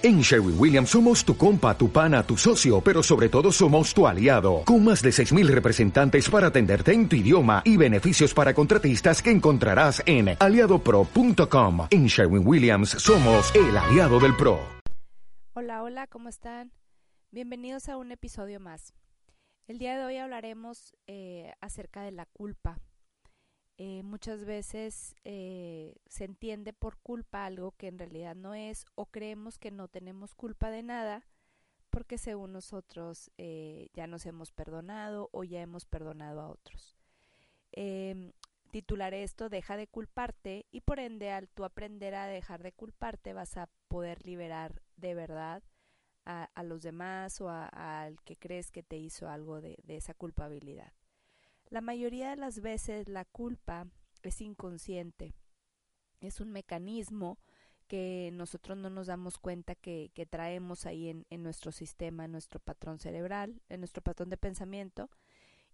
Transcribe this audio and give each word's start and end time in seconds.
En 0.00 0.20
Sherwin 0.20 0.54
Williams 0.56 0.90
somos 0.90 1.24
tu 1.24 1.36
compa, 1.36 1.76
tu 1.76 1.90
pana, 1.90 2.22
tu 2.22 2.36
socio, 2.36 2.80
pero 2.80 3.02
sobre 3.02 3.28
todo 3.28 3.50
somos 3.50 3.92
tu 3.92 4.06
aliado, 4.06 4.62
con 4.64 4.84
más 4.84 5.02
de 5.02 5.10
6.000 5.10 5.48
representantes 5.48 6.30
para 6.30 6.46
atenderte 6.46 6.92
en 6.92 7.08
tu 7.08 7.16
idioma 7.16 7.62
y 7.64 7.76
beneficios 7.76 8.32
para 8.32 8.54
contratistas 8.54 9.20
que 9.20 9.32
encontrarás 9.32 10.00
en 10.06 10.36
aliadopro.com. 10.38 11.88
En 11.90 12.06
Sherwin 12.06 12.46
Williams 12.46 12.90
somos 12.90 13.52
el 13.56 13.76
aliado 13.76 14.20
del 14.20 14.36
PRO. 14.36 14.60
Hola, 15.54 15.82
hola, 15.82 16.06
¿cómo 16.06 16.28
están? 16.28 16.70
Bienvenidos 17.32 17.88
a 17.88 17.96
un 17.96 18.12
episodio 18.12 18.60
más. 18.60 18.94
El 19.66 19.78
día 19.78 19.98
de 19.98 20.04
hoy 20.04 20.16
hablaremos 20.18 20.94
eh, 21.08 21.50
acerca 21.60 22.02
de 22.02 22.12
la 22.12 22.26
culpa. 22.26 22.78
Eh, 23.80 24.02
muchas 24.02 24.44
veces 24.44 25.14
eh, 25.24 25.94
se 26.08 26.24
entiende 26.24 26.72
por 26.72 26.98
culpa 26.98 27.46
algo 27.46 27.70
que 27.76 27.86
en 27.86 27.96
realidad 27.96 28.34
no 28.34 28.54
es 28.54 28.84
o 28.96 29.06
creemos 29.06 29.56
que 29.56 29.70
no 29.70 29.86
tenemos 29.86 30.34
culpa 30.34 30.72
de 30.72 30.82
nada 30.82 31.24
porque 31.88 32.18
según 32.18 32.52
nosotros 32.52 33.30
eh, 33.38 33.88
ya 33.94 34.08
nos 34.08 34.26
hemos 34.26 34.50
perdonado 34.50 35.30
o 35.32 35.44
ya 35.44 35.62
hemos 35.62 35.86
perdonado 35.86 36.40
a 36.40 36.48
otros. 36.48 36.96
Em, 37.70 38.32
titular 38.72 39.14
esto 39.14 39.48
Deja 39.48 39.76
de 39.76 39.86
culparte 39.86 40.66
y 40.72 40.80
por 40.80 40.98
ende 40.98 41.30
al 41.30 41.48
tú 41.48 41.64
aprender 41.64 42.16
a 42.16 42.26
dejar 42.26 42.64
de 42.64 42.72
culparte 42.72 43.32
vas 43.32 43.56
a 43.56 43.68
poder 43.86 44.26
liberar 44.26 44.82
de 44.96 45.14
verdad 45.14 45.62
a, 46.24 46.50
los 46.64 46.82
demás 46.82 47.40
o 47.40 47.48
al 47.48 48.20
que 48.22 48.36
crees 48.36 48.70
que 48.72 48.82
te 48.82 48.96
hizo 48.96 49.30
algo 49.30 49.60
de 49.62 49.78
esa 49.86 50.14
culpabilidad. 50.14 50.92
La 51.70 51.82
mayoría 51.82 52.30
de 52.30 52.36
las 52.36 52.60
veces 52.60 53.08
la 53.08 53.26
culpa 53.26 53.86
es 54.22 54.40
inconsciente, 54.40 55.34
es 56.20 56.40
un 56.40 56.50
mecanismo 56.50 57.38
que 57.88 58.30
nosotros 58.32 58.78
no 58.78 58.88
nos 58.90 59.06
damos 59.06 59.38
cuenta 59.38 59.74
que, 59.74 60.10
traemos 60.30 60.86
ahí 60.86 61.24
en, 61.28 61.42
nuestro 61.42 61.72
sistema, 61.72 62.24
en 62.24 62.32
nuestro 62.32 62.60
patrón 62.60 62.98
cerebral, 62.98 63.60
en 63.68 63.80
nuestro 63.80 64.02
patrón 64.02 64.30
de 64.30 64.36
pensamiento. 64.36 65.10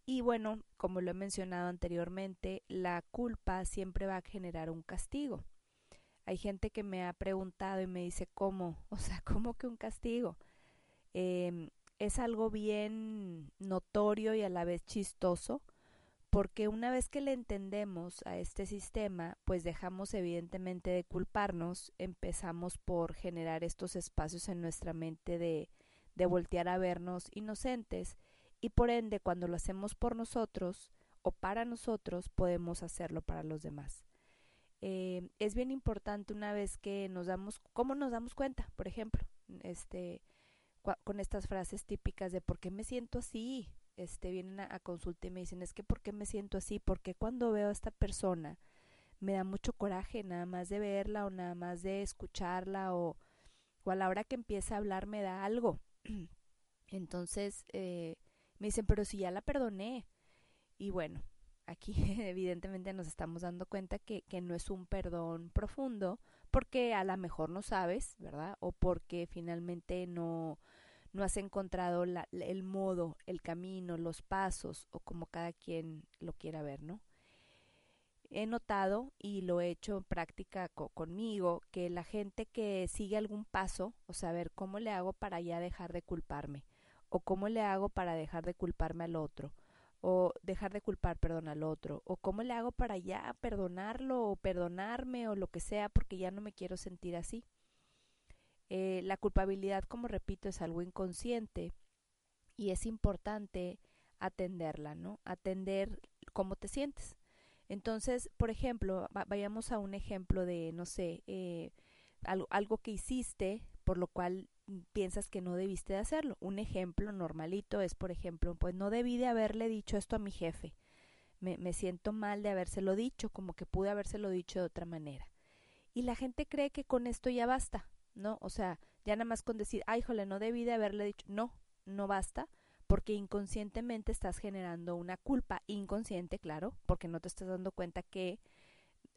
Y 0.04 0.20
bueno, 0.20 0.60
como 0.76 1.00
lo 1.00 1.10
he 1.10 1.14
mencionado 1.14 1.68
anteriormente, 1.68 2.62
la 2.68 3.02
culpa 3.10 3.64
siempre 3.64 4.06
va 4.06 4.16
a 4.16 4.22
generar 4.22 4.70
un 4.70 4.82
castigo. 4.82 5.44
Hay 6.26 6.36
gente 6.36 6.70
que 6.70 6.82
me 6.82 7.04
ha 7.04 7.12
preguntado 7.12 7.80
y 7.82 7.86
me 7.86 8.02
dice, 8.02 8.28
¿cómo? 8.34 8.78
O 8.90 8.96
sea, 8.96 9.20
¿cómo 9.24 9.54
que 9.54 9.66
un 9.66 9.76
castigo? 9.76 10.36
Em, 11.12 11.70
es 11.98 12.18
algo 12.18 12.50
bien 12.50 13.52
notorio 13.58 14.34
y 14.34 14.42
a 14.42 14.48
la 14.48 14.64
vez 14.64 14.84
chistoso 14.84 15.62
porque 16.34 16.66
una 16.66 16.90
vez 16.90 17.08
que 17.08 17.20
le 17.20 17.32
entendemos 17.32 18.20
a 18.26 18.36
este 18.38 18.66
sistema, 18.66 19.38
pues 19.44 19.62
dejamos 19.62 20.14
evidentemente 20.14 20.90
de 20.90 21.04
culparnos, 21.04 21.92
empezamos 21.96 22.76
por 22.76 23.14
generar 23.14 23.62
estos 23.62 23.94
espacios 23.94 24.48
en 24.48 24.60
nuestra 24.60 24.92
mente 24.94 25.38
de, 25.38 25.70
de 26.16 26.26
voltear 26.26 26.66
a 26.66 26.76
vernos 26.76 27.28
inocentes 27.30 28.18
y 28.60 28.70
por 28.70 28.90
ende 28.90 29.20
cuando 29.20 29.46
lo 29.46 29.54
hacemos 29.54 29.94
por 29.94 30.16
nosotros 30.16 30.90
o 31.22 31.30
para 31.30 31.64
nosotros 31.64 32.28
podemos 32.30 32.82
hacerlo 32.82 33.22
para 33.22 33.44
los 33.44 33.62
demás. 33.62 34.04
Eh, 34.80 35.28
es 35.38 35.54
bien 35.54 35.70
importante 35.70 36.32
una 36.32 36.52
vez 36.52 36.78
que 36.78 37.08
nos 37.10 37.28
damos, 37.28 37.60
¿cómo 37.72 37.94
nos 37.94 38.10
damos 38.10 38.34
cuenta? 38.34 38.68
Por 38.74 38.88
ejemplo, 38.88 39.22
este, 39.62 40.20
con 41.04 41.20
estas 41.20 41.46
frases 41.46 41.84
típicas 41.84 42.32
de 42.32 42.40
¿por 42.40 42.58
qué 42.58 42.72
me 42.72 42.82
siento 42.82 43.20
así? 43.20 43.70
Este, 43.96 44.30
vienen 44.30 44.60
a, 44.60 44.78
consulta 44.80 45.26
y 45.26 45.30
me 45.30 45.40
dicen, 45.40 45.62
es 45.62 45.72
que 45.72 45.84
¿por 45.84 46.00
qué 46.00 46.12
me 46.12 46.26
siento 46.26 46.58
así? 46.58 46.78
Porque 46.78 47.14
cuando 47.14 47.52
veo 47.52 47.68
a 47.68 47.72
esta 47.72 47.90
persona 47.90 48.58
me 49.20 49.34
da 49.34 49.44
mucho 49.44 49.72
coraje 49.72 50.22
nada 50.22 50.46
más 50.46 50.68
de 50.68 50.78
verla 50.78 51.26
o 51.26 51.30
nada 51.30 51.54
más 51.54 51.82
de 51.82 52.02
escucharla 52.02 52.94
o, 52.94 53.16
o 53.84 53.90
a 53.90 53.94
la 53.94 54.08
hora 54.08 54.24
que 54.24 54.34
empieza 54.34 54.74
a 54.74 54.78
hablar 54.78 55.06
me 55.06 55.22
da 55.22 55.44
algo. 55.44 55.80
Entonces 56.88 57.64
eh, 57.72 58.16
me 58.58 58.68
dicen, 58.68 58.86
pero 58.86 59.04
si 59.04 59.18
ya 59.18 59.30
la 59.30 59.40
perdoné. 59.40 60.06
Y 60.76 60.90
bueno, 60.90 61.22
aquí 61.66 61.94
evidentemente 62.20 62.92
nos 62.92 63.06
estamos 63.06 63.42
dando 63.42 63.66
cuenta 63.66 63.98
que, 63.98 64.22
que 64.22 64.40
no 64.40 64.54
es 64.54 64.70
un 64.70 64.86
perdón 64.86 65.50
profundo 65.50 66.20
porque 66.50 66.94
a 66.94 67.02
lo 67.02 67.16
mejor 67.16 67.50
no 67.50 67.62
sabes, 67.62 68.14
¿verdad? 68.18 68.56
O 68.60 68.70
porque 68.70 69.26
finalmente 69.26 70.06
no, 70.06 70.60
no 71.14 71.22
has 71.22 71.36
encontrado 71.36 72.02
el 72.02 72.62
modo, 72.64 73.16
el 73.24 73.40
camino, 73.40 73.96
los 73.96 74.20
pasos 74.20 74.88
o 74.90 74.98
como 74.98 75.26
cada 75.26 75.52
quien 75.52 76.02
lo 76.18 76.32
quiera 76.32 76.62
ver, 76.62 76.82
¿no? 76.82 77.00
He 78.30 78.46
notado 78.46 79.12
y 79.16 79.42
lo 79.42 79.60
he 79.60 79.70
hecho 79.70 79.96
en 79.96 80.02
práctica 80.02 80.68
conmigo 80.68 81.62
que 81.70 81.88
la 81.88 82.02
gente 82.02 82.46
que 82.46 82.88
sigue 82.88 83.16
algún 83.16 83.44
paso, 83.44 83.94
o 84.06 84.12
sea, 84.12 84.32
ver 84.32 84.50
cómo 84.50 84.80
le 84.80 84.90
hago 84.90 85.12
para 85.12 85.40
ya 85.40 85.60
dejar 85.60 85.92
de 85.92 86.02
culparme, 86.02 86.64
o 87.08 87.20
cómo 87.20 87.48
le 87.48 87.60
hago 87.60 87.88
para 87.90 88.16
dejar 88.16 88.44
de 88.44 88.54
culparme 88.54 89.04
al 89.04 89.14
otro, 89.14 89.52
o 90.00 90.32
dejar 90.42 90.72
de 90.72 90.80
culpar, 90.80 91.16
perdón, 91.16 91.46
al 91.46 91.62
otro, 91.62 92.02
o 92.04 92.16
cómo 92.16 92.42
le 92.42 92.54
hago 92.54 92.72
para 92.72 92.98
ya 92.98 93.36
perdonarlo 93.40 94.24
o 94.24 94.34
perdonarme 94.34 95.28
o 95.28 95.36
lo 95.36 95.46
que 95.46 95.60
sea 95.60 95.88
porque 95.88 96.16
ya 96.16 96.32
no 96.32 96.40
me 96.40 96.52
quiero 96.52 96.76
sentir 96.76 97.14
así. 97.14 97.44
Eh, 98.70 99.00
la 99.04 99.16
culpabilidad, 99.16 99.84
como 99.84 100.08
repito, 100.08 100.48
es 100.48 100.62
algo 100.62 100.82
inconsciente 100.82 101.74
y 102.56 102.70
es 102.70 102.86
importante 102.86 103.78
atenderla, 104.18 104.94
¿no? 104.94 105.20
Atender 105.24 106.00
cómo 106.32 106.56
te 106.56 106.68
sientes. 106.68 107.16
Entonces, 107.68 108.30
por 108.36 108.50
ejemplo, 108.50 109.08
vayamos 109.26 109.72
a 109.72 109.78
un 109.78 109.94
ejemplo 109.94 110.44
de, 110.46 110.72
no 110.72 110.86
sé, 110.86 111.22
eh, 111.26 111.70
algo, 112.22 112.46
algo 112.50 112.78
que 112.78 112.92
hiciste 112.92 113.62
por 113.84 113.98
lo 113.98 114.08
cual 114.08 114.48
piensas 114.92 115.28
que 115.28 115.42
no 115.42 115.54
debiste 115.54 115.92
de 115.92 115.98
hacerlo. 116.00 116.36
Un 116.40 116.58
ejemplo 116.58 117.12
normalito 117.12 117.80
es, 117.80 117.94
por 117.94 118.10
ejemplo, 118.10 118.54
pues 118.54 118.74
no 118.74 118.90
debí 118.90 119.18
de 119.18 119.26
haberle 119.26 119.68
dicho 119.68 119.96
esto 119.96 120.16
a 120.16 120.18
mi 120.18 120.30
jefe. 120.30 120.74
Me, 121.40 121.58
me 121.58 121.72
siento 121.72 122.12
mal 122.12 122.42
de 122.42 122.48
habérselo 122.48 122.96
dicho, 122.96 123.28
como 123.28 123.52
que 123.52 123.66
pude 123.66 123.90
habérselo 123.90 124.30
dicho 124.30 124.60
de 124.60 124.66
otra 124.66 124.86
manera. 124.86 125.28
Y 125.92 126.02
la 126.02 126.16
gente 126.16 126.46
cree 126.46 126.70
que 126.70 126.84
con 126.84 127.06
esto 127.06 127.30
ya 127.30 127.46
basta. 127.46 127.88
¿No? 128.14 128.38
O 128.40 128.50
sea, 128.50 128.78
ya 129.04 129.16
nada 129.16 129.24
más 129.24 129.42
con 129.42 129.56
decir, 129.56 129.82
ay, 129.86 130.02
jole, 130.02 130.26
no 130.26 130.38
debí 130.38 130.64
de 130.64 130.72
haberle 130.72 131.04
dicho, 131.04 131.26
no, 131.28 131.52
no 131.84 132.06
basta, 132.06 132.48
porque 132.86 133.12
inconscientemente 133.12 134.12
estás 134.12 134.38
generando 134.38 134.96
una 134.96 135.16
culpa 135.16 135.62
inconsciente, 135.66 136.38
claro, 136.38 136.74
porque 136.86 137.08
no 137.08 137.20
te 137.20 137.28
estás 137.28 137.48
dando 137.48 137.72
cuenta 137.72 138.02
que 138.02 138.40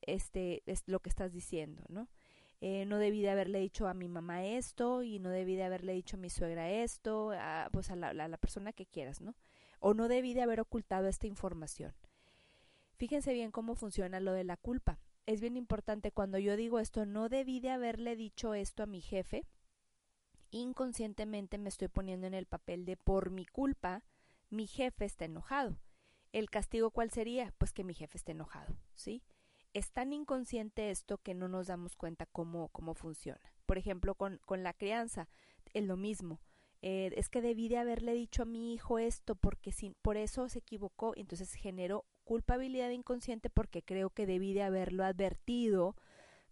este 0.02 0.63
es 0.66 0.84
lo 0.88 1.00
que 1.00 1.09
estás 1.09 1.31
diciendo, 1.31 1.84
¿no? 1.90 2.08
Eh, 2.59 2.85
no 2.85 2.97
debí 2.97 3.22
de 3.22 3.30
haberle 3.30 3.59
dicho 3.59 3.88
a 3.88 3.94
mi 3.94 4.08
mamá 4.08 4.44
esto 4.44 5.03
y 5.03 5.19
no 5.19 5.29
debí 5.29 5.56
de 5.56 5.64
haberle 5.64 5.94
dicho 5.94 6.18
a 6.18 6.19
mi 6.19 6.29
suegra 6.29 6.72
esto, 6.72 7.31
a, 7.31 7.69
pues 7.72 7.91
a 7.91 7.96
la, 7.96 8.09
a 8.09 8.28
la 8.28 8.38
persona 8.38 8.74
que 8.74 8.88
quieras, 8.88 9.22
¿no? 9.22 9.35
O 9.79 9.94
no 9.94 10.08
debí 10.08 10.34
de 10.34 10.41
haber 10.41 10.59
ocultado 10.59 11.08
esta 11.08 11.28
información. 11.28 11.94
Fíjense 12.96 13.31
bien 13.34 13.52
cómo 13.52 13.75
funciona 13.75 14.19
lo 14.19 14.31
de 14.31 14.44
la 14.44 14.58
culpa 14.58 14.97
es 15.28 15.42
bien 15.42 15.58
importante 15.58 16.12
cuando 16.12 16.40
yo 16.40 16.56
digo 16.56 16.80
esto, 16.80 17.06
no 17.06 17.30
debí 17.30 17.60
de 17.60 17.70
haberle 17.70 18.16
dicho 18.16 18.54
esto 18.54 18.82
a 18.82 18.88
mi 18.88 19.02
jefe, 19.02 19.46
inconscientemente 20.52 21.58
me 21.58 21.70
estoy 21.70 21.90
poniendo 21.90 22.26
en 22.28 22.34
el 22.34 22.46
papel 22.46 22.86
de 22.86 22.96
por 22.96 23.30
mi 23.30 23.46
culpa, 23.46 24.04
mi 24.50 24.66
jefe 24.66 25.06
está 25.06 25.26
enojado. 25.26 25.78
¿El 26.32 26.50
castigo 26.50 26.92
cuál 26.92 27.12
sería? 27.12 27.54
Pues 27.58 27.74
que 27.74 27.84
mi 27.84 27.94
jefe 27.94 28.18
esté 28.18 28.32
enojado, 28.32 28.78
¿sí? 28.96 29.22
Es 29.74 29.92
tan 29.92 30.14
inconsciente 30.14 30.92
esto 30.92 31.18
que 31.18 31.34
no 31.34 31.50
nos 31.50 31.68
damos 31.68 31.98
cuenta 31.98 32.26
cómo, 32.26 32.70
cómo 32.70 32.94
funciona. 32.94 33.54
Por 33.66 33.78
ejemplo, 33.78 34.16
con, 34.16 34.40
con 34.46 34.64
la 34.64 34.74
crianza, 34.74 35.28
es 35.74 35.84
lo 35.86 35.98
mismo. 35.98 36.40
Eh, 36.82 37.12
es 37.18 37.28
que 37.28 37.42
debí 37.42 37.68
de 37.68 37.78
haberle 37.78 38.14
dicho 38.14 38.44
a 38.44 38.46
mi 38.46 38.74
hijo 38.74 38.98
esto 38.98 39.36
porque 39.36 39.74
sin, 39.74 39.94
por 39.96 40.16
eso 40.16 40.48
se 40.48 40.59
equivocó, 40.59 41.14
entonces 41.18 41.54
generó 41.54 42.06
culpabilidad 42.28 42.90
inconsciente 42.90 43.50
porque 43.50 43.82
creo 43.82 44.10
que 44.10 44.26
debí 44.26 44.54
de 44.54 44.62
haberlo 44.62 45.06
advertido 45.06 45.96